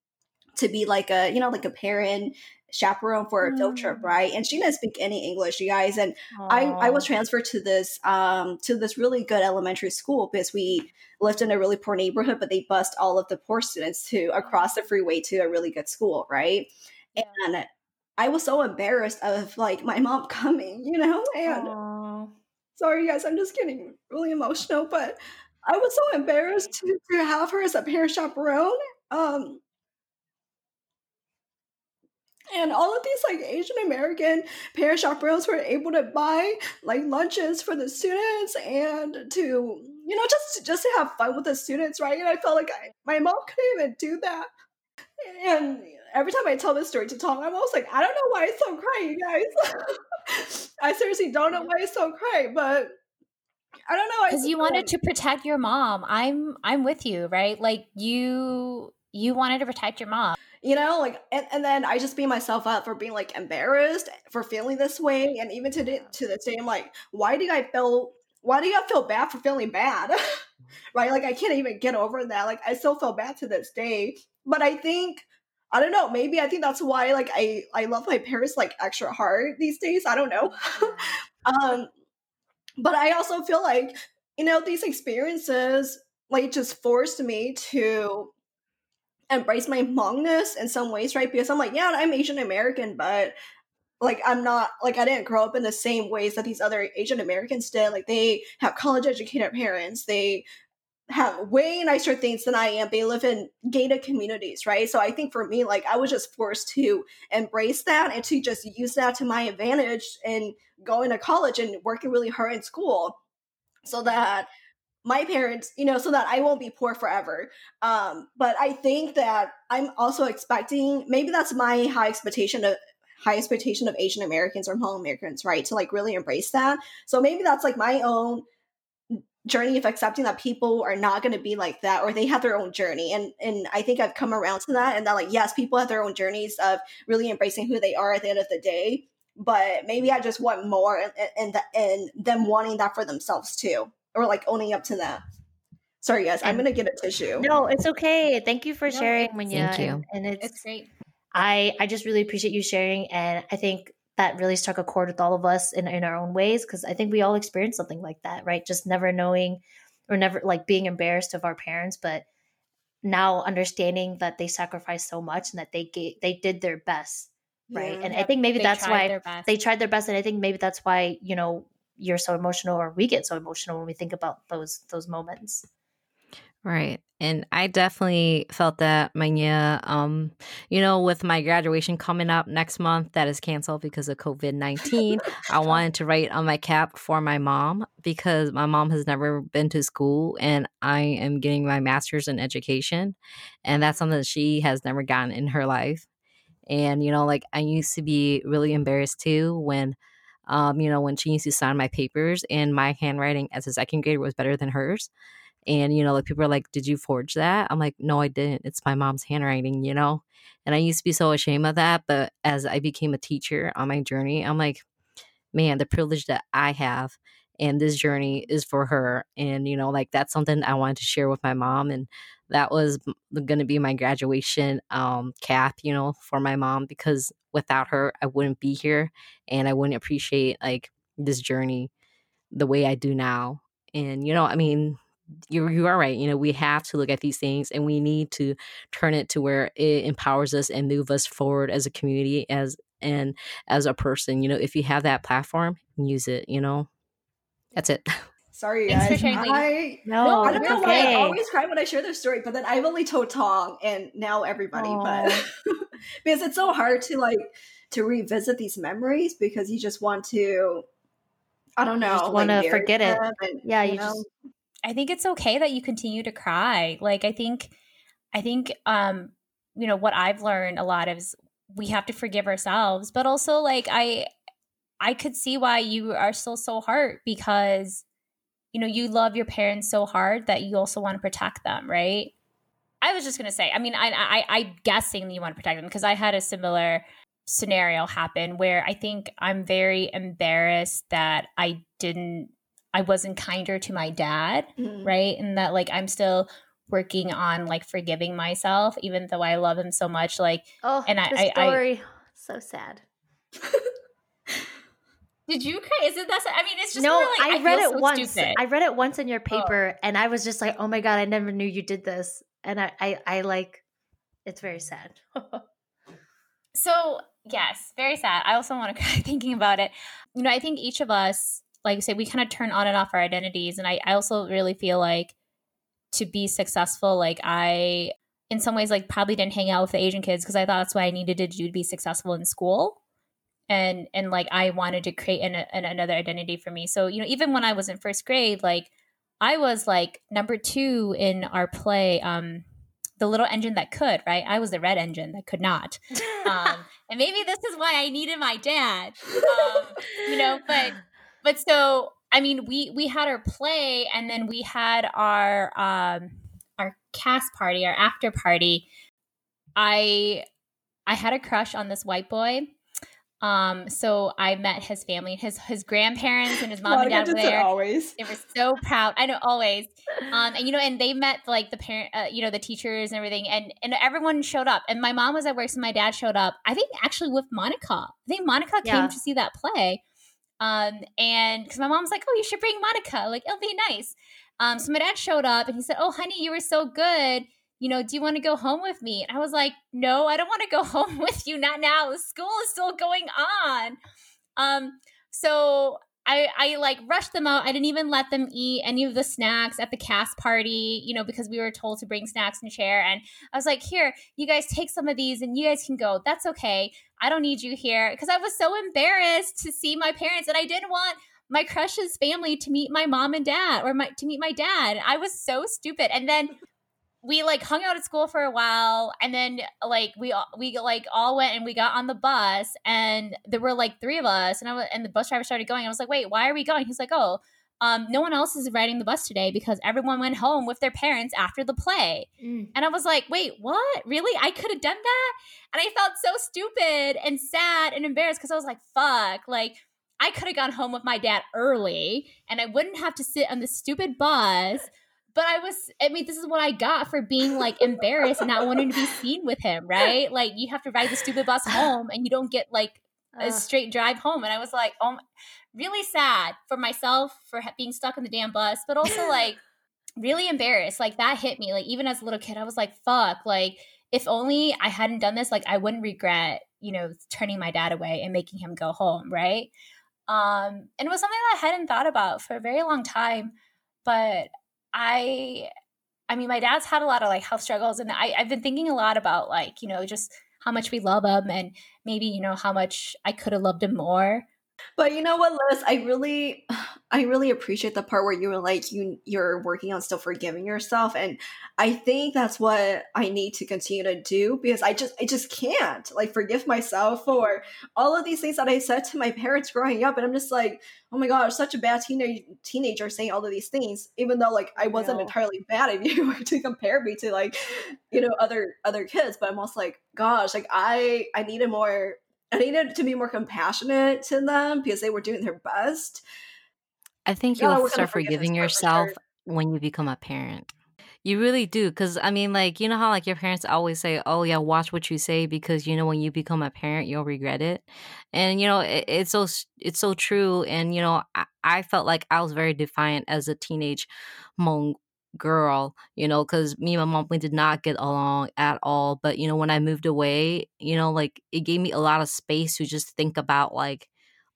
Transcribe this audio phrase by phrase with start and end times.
[0.58, 2.36] to be like a you know like a parent
[2.76, 4.04] chaperone for a field trip, mm.
[4.04, 4.34] right?
[4.34, 5.98] And she didn't speak any English, you guys.
[5.98, 10.54] And I, I was transferred to this um, to this really good elementary school because
[10.54, 14.10] we lived in a really poor neighborhood, but they bused all of the poor students
[14.10, 16.68] to across the freeway to a really good school, right?
[17.16, 17.66] And
[18.18, 22.30] I was so embarrassed of like my mom coming, you know, and Aww.
[22.76, 25.18] sorry guys, I'm just getting really emotional, but
[25.68, 28.78] I was so embarrassed to, to have her as a parent chaperone.
[29.12, 29.62] Um,
[32.54, 34.43] and all of these like Asian American
[34.76, 40.24] parent chaperones were able to buy like lunches for the students and to you know
[40.30, 42.20] just just to have fun with the students, right?
[42.20, 44.46] And I felt like I, my mom couldn't even do that.
[45.46, 45.82] And
[46.14, 48.46] every time I tell this story to Tom, I'm always like, I don't know why
[48.50, 50.70] it's so cry, you guys.
[50.82, 52.89] I seriously don't know why it's so cry, but
[53.89, 56.06] I don't know because you wanted to protect your mom.
[56.08, 57.60] I'm I'm with you, right?
[57.60, 60.36] Like you you wanted to protect your mom
[60.66, 64.09] you know like and, and then i just beat myself up for being like embarrassed
[64.32, 67.47] for feeling this way and even to, the, to this day i'm like why do
[67.51, 68.11] i feel
[68.41, 70.11] why do you feel bad for feeling bad?
[70.95, 71.11] Right?
[71.11, 72.45] Like i can't even get over that.
[72.45, 75.22] Like i still feel bad to this day but i think
[75.72, 78.74] i don't know maybe i think that's why like i i love my parents like
[78.80, 80.53] extra hard these days i don't know.
[81.45, 81.88] Um
[82.78, 83.95] but i also feel like
[84.38, 85.99] you know these experiences
[86.30, 88.32] like just forced me to
[89.30, 91.32] embrace my Hmongness in some ways, right?
[91.32, 93.34] Because I'm like, yeah, I'm Asian American, but
[94.02, 96.90] like I'm not like I didn't grow up in the same ways that these other
[96.96, 97.92] Asian Americans did.
[97.92, 100.46] Like they have college educated parents, they
[101.10, 102.90] have way nicer things than I am.
[102.92, 104.90] They live in gated communities, right?
[104.90, 108.42] So I think for me, like I was just forced to embrace that and to
[108.42, 110.54] just use that to my advantage and
[110.84, 113.16] going to college and working really hard in school
[113.86, 114.48] so that
[115.06, 117.51] my parents, you know, so that I won't be poor forever.
[117.84, 122.76] Um, but I think that I'm also expecting maybe that's my high expectation of
[123.24, 125.64] high expectation of Asian Americans or Hmong Americans, right?
[125.66, 126.80] To like really embrace that.
[127.06, 128.43] So maybe that's like my own
[129.45, 132.41] journey of accepting that people are not going to be like that or they have
[132.41, 135.32] their own journey and and I think I've come around to that and that like
[135.32, 138.39] yes people have their own journeys of really embracing who they are at the end
[138.39, 139.03] of the day
[139.38, 143.91] but maybe I just want more and and, and them wanting that for themselves too
[144.16, 145.22] or like owning up to that.
[146.01, 147.39] Sorry, guys, I'm gonna get a tissue.
[147.41, 148.41] No, it's okay.
[148.45, 149.70] Thank you for no, sharing, Munya.
[149.70, 150.03] Thank you.
[150.13, 150.89] And, and it's, it's great.
[151.34, 155.09] I I just really appreciate you sharing, and I think that really struck a chord
[155.09, 157.78] with all of us in in our own ways because I think we all experienced
[157.78, 158.66] something like that, right?
[158.66, 159.61] Just never knowing
[160.07, 162.26] or never like being embarrassed of our parents, but
[163.01, 167.30] now understanding that they sacrificed so much and that they gave, they did their best
[167.72, 168.20] right yeah, and yeah.
[168.20, 171.18] i think maybe that's why they tried their best and i think maybe that's why
[171.22, 171.66] you know
[171.98, 175.66] you're so emotional or we get so emotional when we think about those those moments.
[176.64, 180.32] Right and i definitely felt that Munya um
[180.70, 185.20] you know with my graduation coming up next month that is canceled because of covid-19
[185.50, 189.41] i wanted to write on my cap for my mom because my mom has never
[189.41, 193.16] been to school and i am getting my master's in education
[193.64, 196.06] and that's something that she has never gotten in her life.
[196.68, 199.96] And you know like i used to be really embarrassed too when
[200.48, 203.74] um, you know, when she used to sign my papers and my handwriting as a
[203.74, 205.10] second grader was better than hers.
[205.68, 207.68] And, you know, like people are like, Did you forge that?
[207.72, 208.64] I'm like, No, I didn't.
[208.66, 210.24] It's my mom's handwriting, you know?
[210.66, 212.04] And I used to be so ashamed of that.
[212.08, 214.82] But as I became a teacher on my journey, I'm like,
[215.54, 217.18] Man, the privilege that I have
[217.60, 219.26] and this journey is for her.
[219.38, 221.91] And, you know, like that's something I wanted to share with my mom.
[221.91, 222.08] And
[222.50, 223.00] that was
[223.34, 228.14] going to be my graduation um, cap, you know, for my mom because without her,
[228.22, 229.12] I wouldn't be here
[229.48, 231.91] and I wouldn't appreciate like this journey
[232.52, 233.62] the way I do now.
[233.93, 234.98] And, you know, I mean,
[235.50, 236.16] you you are right.
[236.16, 238.56] You know, we have to look at these things and we need to
[238.91, 242.78] turn it to where it empowers us and move us forward as a community as
[243.02, 243.36] and
[243.68, 244.43] as a person.
[244.43, 246.89] You know, if you have that platform, use it, you know.
[247.74, 248.08] That's it.
[248.56, 249.22] Sorry, guys.
[249.22, 250.86] I, no, I don't know okay.
[251.03, 253.78] why I always cry when I share this story, but then I've only told Tong
[253.84, 254.88] and now everybody.
[254.88, 255.03] Aww.
[255.03, 255.76] But
[256.24, 257.39] because it's so hard to like
[257.91, 260.84] to revisit these memories because you just want to,
[261.76, 263.18] I don't know, want to forget it.
[263.41, 264.14] And, yeah, you, you know?
[264.14, 264.26] just.
[264.86, 266.97] I think it's okay that you continue to cry.
[267.01, 267.72] Like I think,
[268.34, 269.32] I think, um,
[269.76, 271.36] you know, what I've learned a lot is
[271.76, 274.28] we have to forgive ourselves, but also like I,
[275.01, 278.05] I could see why you are still so hurt because
[278.76, 281.90] you know, you love your parents so hard that you also want to protect them,
[281.90, 282.34] right?
[283.02, 285.78] I was just gonna say, I mean, I, I, I guessing you want to protect
[285.78, 287.06] them because I had a similar
[287.46, 292.50] scenario happen where I think I'm very embarrassed that I didn't,
[292.94, 295.08] I wasn't kinder to my dad, mm-hmm.
[295.08, 295.38] right?
[295.40, 296.50] And that like I'm still
[296.90, 300.38] working on like forgiving myself, even though I love him so much.
[300.38, 302.02] Like, oh, and I, story, I, I
[302.34, 303.00] so sad.
[305.48, 306.08] Did you cry?
[306.08, 306.41] Is it that?
[306.48, 307.20] I mean, it's just no.
[307.20, 308.32] Like, I, I read it so once.
[308.32, 308.56] Stupid.
[308.58, 309.43] I read it once in your oh.
[309.43, 310.00] paper, oh.
[310.02, 312.82] and I was just like, "Oh my god, I never knew you did this." And
[312.82, 313.84] I, I, I like,
[314.43, 315.12] it's very sad.
[316.76, 317.20] so
[317.52, 318.41] yes, very sad.
[318.46, 319.91] I also want to cry thinking about it.
[320.34, 322.88] You know, I think each of us, like I say, we kind of turn on
[322.88, 325.36] and off our identities, and I, I also really feel like
[326.14, 328.12] to be successful, like I
[328.50, 330.80] in some ways like probably didn't hang out with the Asian kids because I thought
[330.80, 333.02] that's what I needed to do to be successful in school.
[333.68, 336.88] And and like I wanted to create an, an, another identity for me.
[336.88, 338.89] So, you know, even when I was in first grade, like
[339.41, 342.63] I was like number 2 in our play um
[343.18, 344.43] the little engine that could, right?
[344.45, 345.99] I was the red engine that could not.
[346.45, 346.76] Um,
[347.09, 349.13] and maybe this is why I needed my dad.
[349.26, 349.86] Um,
[350.28, 350.93] you know, but
[351.43, 356.32] but so I mean, we we had our play, and then we had our um,
[356.78, 358.88] our cast party, our after party.
[359.76, 360.43] I
[361.07, 362.68] I had a crush on this white boy.
[363.46, 367.36] Um, so I met his family, his his grandparents and his mom and dad were
[367.36, 367.62] there.
[367.62, 369.14] Always, they were so proud.
[369.18, 369.86] I know, always.
[370.32, 373.12] Um, and you know, and they met like the parent, uh, you know, the teachers
[373.12, 374.82] and everything, and and everyone showed up.
[374.89, 376.56] And my mom was at work, so my dad showed up.
[376.66, 377.93] I think actually with Monica.
[377.93, 379.02] I think Monica yeah.
[379.02, 380.02] came to see that play.
[380.60, 383.30] Um, and because my mom's like, oh, you should bring Monica.
[383.30, 384.16] Like, it'll be nice.
[384.60, 387.43] Um, so my dad showed up and he said, oh, honey, you were so good.
[387.80, 389.26] You know, do you want to go home with me?
[389.28, 391.58] And I was like, no, I don't want to go home with you.
[391.58, 392.14] Not now.
[392.16, 393.28] School is still going
[393.66, 393.98] on.
[394.58, 395.00] Um,
[395.32, 395.98] so
[396.28, 397.66] I, I like rushed them out.
[397.68, 401.14] I didn't even let them eat any of the snacks at the cast party, you
[401.14, 403.02] know, because we were told to bring snacks and share.
[403.02, 403.22] And
[403.54, 406.22] I was like, here, you guys take some of these and you guys can go.
[406.26, 406.92] That's okay.
[407.22, 408.10] I don't need you here.
[408.12, 411.18] Because I was so embarrassed to see my parents and I didn't want
[411.50, 414.98] my crush's family to meet my mom and dad or my to meet my dad.
[415.06, 416.10] I was so stupid.
[416.12, 416.50] And then
[417.26, 421.06] we like hung out at school for a while and then like we we like
[421.14, 424.62] all went and we got on the bus and there were like three of us
[424.62, 425.86] and I was, and the bus driver started going.
[425.86, 427.40] I was like, "Wait, why are we going?" He's like, "Oh,
[427.82, 430.92] um, no one else is riding the bus today because everyone went home with their
[430.92, 432.68] parents after the play." Mm.
[432.76, 434.04] And I was like, "Wait, what?
[434.06, 434.38] Really?
[434.42, 435.34] I could have done that?"
[435.74, 439.78] And I felt so stupid and sad and embarrassed because I was like, "Fuck!" Like
[440.20, 443.50] I could have gone home with my dad early and I wouldn't have to sit
[443.50, 444.80] on the stupid bus
[445.36, 448.48] but I was, I mean, this is what I got for being like embarrassed and
[448.48, 450.32] not wanting to be seen with him, right?
[450.32, 452.94] Like, you have to ride the stupid bus home and you don't get like
[453.38, 454.46] a straight drive home.
[454.46, 455.18] And I was like, oh,
[455.76, 459.58] really sad for myself for being stuck in the damn bus, but also like
[460.18, 461.02] really embarrassed.
[461.02, 461.74] Like, that hit me.
[461.74, 463.78] Like, even as a little kid, I was like, fuck, like,
[464.14, 467.92] if only I hadn't done this, like, I wouldn't regret, you know, turning my dad
[467.92, 469.70] away and making him go home, right?
[470.30, 473.52] Um, and it was something that I hadn't thought about for a very long time.
[474.06, 474.50] But
[474.96, 475.70] I
[476.30, 478.62] I mean, my dad's had a lot of like health struggles, and I, I've been
[478.64, 481.76] thinking a lot about like, you know, just how much we love him and
[482.06, 484.43] maybe, you know, how much I could have loved him more.
[484.98, 485.84] But you know what, Liz?
[485.88, 486.66] I really,
[487.12, 490.66] I really appreciate the part where you were like, you you're working on still forgiving
[490.66, 491.40] yourself, and
[491.78, 495.50] I think that's what I need to continue to do because I just, I just
[495.52, 497.64] can't like forgive myself for
[497.96, 500.52] all of these things that I said to my parents growing up, and I'm just
[500.52, 504.40] like, oh my gosh, such a bad teenage teenager saying all of these things, even
[504.40, 507.56] though like I wasn't entirely bad if you were to compare me to like,
[508.12, 512.16] you know, other other kids, but I'm also like, gosh, like I I needed more
[512.56, 516.22] I needed to be more compassionate to them because they were doing their best.
[517.26, 519.16] I think you'll start forgiving yourself sure.
[519.45, 520.72] when you become a parent.
[521.24, 524.22] You really do, because I mean, like you know how like your parents always say,
[524.28, 527.26] "Oh yeah, watch what you say," because you know when you become a parent, you'll
[527.26, 527.84] regret it,
[528.32, 529.47] and you know it, it's so
[529.80, 530.64] it's so true.
[530.64, 534.08] And you know, I, I, felt like I was very defiant as a teenage
[534.60, 534.93] Hmong
[535.38, 539.20] girl, you know, because me and my mom we did not get along at all.
[539.22, 542.22] But you know, when I moved away, you know, like it gave me a lot
[542.22, 544.08] of space to just think about like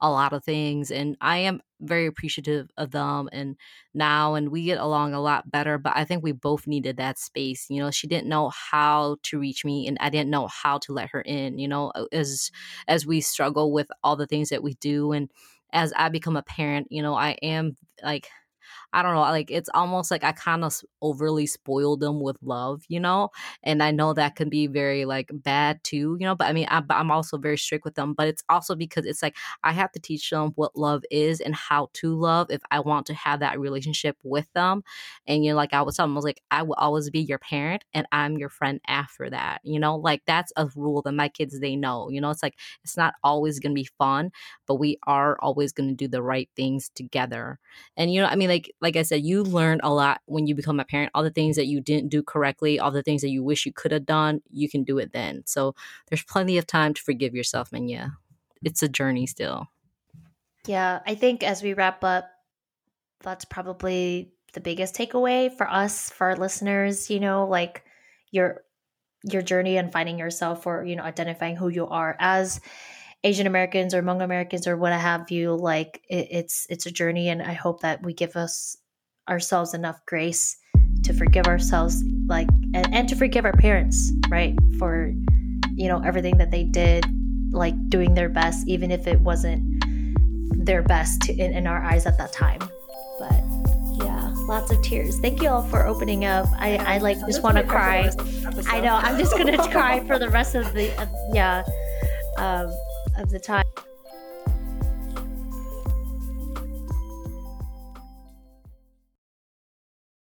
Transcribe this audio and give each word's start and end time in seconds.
a 0.02 0.10
lot 0.10 0.32
of 0.34 0.44
things, 0.46 0.92
and 0.92 1.18
I 1.22 1.38
am 1.40 1.62
very 1.82 2.06
appreciative 2.08 2.70
of 2.78 2.92
them 2.92 3.30
and 3.32 3.56
now 3.94 4.34
and 4.36 4.50
we 4.50 4.64
get 4.66 4.78
along 4.80 5.14
a 5.14 5.22
lot 5.22 5.50
better 5.50 5.78
but 5.78 5.94
i 5.96 6.04
think 6.04 6.22
we 6.22 6.34
both 6.34 6.68
needed 6.68 6.98
that 6.98 7.18
space 7.18 7.68
you 7.70 7.82
know 7.82 7.90
she 7.90 8.06
didn't 8.06 8.28
know 8.28 8.50
how 8.50 9.16
to 9.24 9.40
reach 9.40 9.64
me 9.64 9.88
and 9.88 9.98
i 10.02 10.10
didn't 10.10 10.30
know 10.30 10.46
how 10.48 10.78
to 10.78 10.92
let 10.92 11.10
her 11.10 11.22
in 11.22 11.58
you 11.58 11.70
know 11.70 11.90
as 12.12 12.52
as 12.90 13.06
we 13.06 13.22
struggle 13.22 13.72
with 13.72 13.88
all 14.04 14.18
the 14.18 14.28
things 14.28 14.50
that 14.50 14.62
we 14.62 14.74
do 14.82 15.14
and 15.14 15.32
as 15.72 15.94
i 15.96 16.10
become 16.10 16.36
a 16.36 16.44
parent 16.44 16.86
you 16.92 17.02
know 17.02 17.14
i 17.16 17.30
am 17.42 17.78
like 18.04 18.28
I 18.94 19.02
don't 19.04 19.14
know, 19.14 19.22
like 19.22 19.52
it's 19.52 19.70
almost 19.74 20.12
like 20.12 20.24
I 20.24 20.32
kind 20.32 20.64
of 20.64 20.74
overly 21.02 21.46
spoiled 21.46 22.00
them 22.02 22.22
with 22.22 22.38
love, 22.42 22.84
you 22.88 23.00
know? 23.00 23.30
And 23.64 23.82
I 23.84 23.92
know 23.92 24.14
that 24.14 24.36
can 24.36 24.50
be 24.50 24.68
very 24.68 25.06
like 25.06 25.30
bad 25.34 25.84
too, 25.84 26.18
you 26.20 26.26
know? 26.26 26.36
But 26.36 26.48
I 26.48 26.54
mean, 26.54 26.68
I, 26.70 26.82
I'm 26.90 27.12
also 27.12 27.38
very 27.38 27.58
strict 27.58 27.86
with 27.86 27.96
them, 27.96 28.14
but 28.14 28.28
it's 28.28 28.44
also 28.50 28.76
because 28.76 29.06
it's 29.06 29.22
like 29.24 29.36
I 29.64 29.72
have 29.74 29.92
to 29.94 30.00
teach 30.00 30.30
them 30.30 30.52
what 30.56 30.76
love 30.76 31.04
is 31.12 31.40
and 31.42 31.56
how 31.56 31.90
to 31.94 32.16
love 32.16 32.48
if 32.52 32.62
I 32.72 32.80
want 32.80 33.06
to 33.08 33.14
have 33.14 33.40
that 33.42 33.60
relationship 33.60 34.18
with 34.24 34.48
them. 34.54 34.84
And, 35.28 35.44
you 35.44 35.52
know, 35.52 35.58
like 35.58 35.74
I 35.74 35.82
was 35.82 35.96
telling 35.96 36.12
them, 36.12 36.18
I 36.18 36.20
was 36.20 36.26
like, 36.26 36.42
I 36.52 36.64
will 36.64 36.76
always 36.76 37.10
be 37.10 37.20
your 37.22 37.40
parent 37.40 37.84
and 37.94 38.08
I'm 38.12 38.38
your 38.38 38.50
friend 38.50 38.80
after 38.88 39.30
that, 39.30 39.62
you 39.64 39.80
know? 39.80 39.96
Like 39.96 40.24
that's 40.26 40.52
a 40.58 40.68
rule 40.76 41.02
that 41.04 41.12
my 41.14 41.30
kids, 41.30 41.60
they 41.60 41.76
know, 41.76 42.10
you 42.10 42.22
know? 42.22 42.30
It's 42.30 42.44
like, 42.44 42.58
it's 42.84 42.98
not 42.98 43.14
always 43.24 43.60
going 43.60 43.72
to 43.72 43.80
be 43.82 43.90
fun, 43.98 44.32
but 44.68 44.76
we 44.76 44.98
are 45.08 45.38
always 45.42 45.72
going 45.72 45.90
to 45.90 45.96
do 45.96 46.08
the 46.08 46.22
right 46.22 46.50
things 46.56 46.90
together. 46.96 47.60
And, 47.98 48.12
you 48.14 48.22
know, 48.22 48.28
I 48.28 48.36
mean, 48.36 48.50
like, 48.50 48.59
like 48.82 48.96
I 48.96 49.04
said, 49.04 49.24
you 49.24 49.44
learn 49.44 49.80
a 49.84 49.94
lot 49.94 50.22
when 50.26 50.48
you 50.48 50.56
become 50.56 50.80
a 50.80 50.86
parent. 50.86 51.12
All 51.14 51.24
the 51.24 51.30
things 51.30 51.56
that 51.56 51.68
you 51.68 51.82
didn't 51.82 52.10
do 52.10 52.24
correctly, 52.24 52.80
all 52.80 52.92
the 52.92 53.04
things 53.04 53.22
that 53.22 53.30
you 53.30 53.44
wish 53.44 53.66
you 53.66 53.74
could 53.74 53.92
have 53.92 54.06
done, 54.06 54.42
you 54.50 54.70
can 54.70 54.84
do 54.84 54.98
it 54.98 55.14
then. 55.14 55.44
So 55.46 55.76
there's 56.10 56.24
plenty 56.24 56.58
of 56.58 56.68
time 56.68 56.94
to 56.94 57.02
forgive 57.02 57.36
yourself. 57.36 57.74
And 57.74 57.90
yeah, 57.90 58.10
it's 58.64 58.84
a 58.84 58.90
journey 58.90 59.28
still. 59.28 59.68
Yeah, 60.66 61.00
I 61.06 61.16
think 61.16 61.44
as 61.44 61.64
we 61.64 61.74
wrap 61.74 62.04
up, 62.04 62.30
that's 63.22 63.46
probably 63.46 64.34
the 64.54 64.62
biggest 64.62 64.96
takeaway 64.96 65.52
for 65.52 65.70
us, 65.70 66.10
for 66.10 66.28
our 66.28 66.36
listeners, 66.36 67.10
you 67.10 67.20
know, 67.20 67.48
like 67.48 67.84
your 68.32 68.64
your 69.24 69.42
journey 69.42 69.78
and 69.78 69.92
finding 69.92 70.18
yourself 70.18 70.66
or, 70.66 70.86
you 70.86 70.96
know, 70.96 71.04
identifying 71.04 71.56
who 71.56 71.68
you 71.68 71.88
are 71.88 72.16
as 72.20 72.62
Asian 73.24 73.48
Americans 73.48 73.94
or 73.94 74.02
Hmong 74.02 74.24
Americans 74.24 74.68
or 74.68 74.78
what 74.78 74.94
have 74.94 75.30
you. 75.30 75.56
Like 75.56 76.02
it, 76.10 76.28
it's 76.32 76.66
it's 76.70 76.86
a 76.86 76.92
journey, 76.92 77.30
and 77.30 77.42
I 77.42 77.54
hope 77.54 77.82
that 77.82 78.04
we 78.04 78.14
give 78.14 78.36
us 78.36 78.78
ourselves 79.30 79.74
enough 79.74 80.00
grace 80.06 80.58
to 81.04 81.14
forgive 81.14 81.46
ourselves 81.46 82.04
like 82.28 82.48
and, 82.74 82.94
and 82.94 83.08
to 83.08 83.16
forgive 83.16 83.46
our 83.46 83.54
parents 83.54 84.12
right 84.30 84.58
for 84.80 85.14
you 85.76 85.88
know 85.88 86.02
everything 86.04 86.38
that 86.38 86.50
they 86.50 86.64
did 86.64 87.06
like 87.52 87.76
doing 87.90 88.16
their 88.16 88.30
best 88.30 88.68
even 88.68 88.92
if 88.92 89.08
it 89.08 89.20
wasn't 89.22 89.64
their 90.66 90.82
best 90.82 91.22
to, 91.22 91.34
in, 91.34 91.54
in 91.54 91.68
our 91.68 91.82
eyes 91.84 92.06
at 92.06 92.18
that 92.18 92.34
time. 92.34 92.60
But 93.20 93.44
yeah 94.04 94.34
lots 94.48 94.72
of 94.72 94.82
tears. 94.82 95.20
Thank 95.20 95.42
you 95.42 95.50
all 95.50 95.64
for 95.64 95.86
opening 95.86 96.26
up. 96.26 96.48
I 96.58 96.78
i 96.78 96.98
like 96.98 97.20
just 97.28 97.44
want 97.44 97.58
to 97.58 97.64
cry. 97.64 98.10
i 98.68 98.80
know 98.80 98.96
i'm 98.96 99.18
just 99.18 99.38
gonna 99.38 99.58
cry 99.72 100.06
for 100.08 100.18
the 100.18 100.30
rest 100.30 100.56
of 100.56 100.74
the 100.74 100.92
uh, 101.00 101.06
yeah 101.34 101.64
um, 102.38 102.74
of 103.20 103.30
the 103.30 103.40
time 103.40 103.89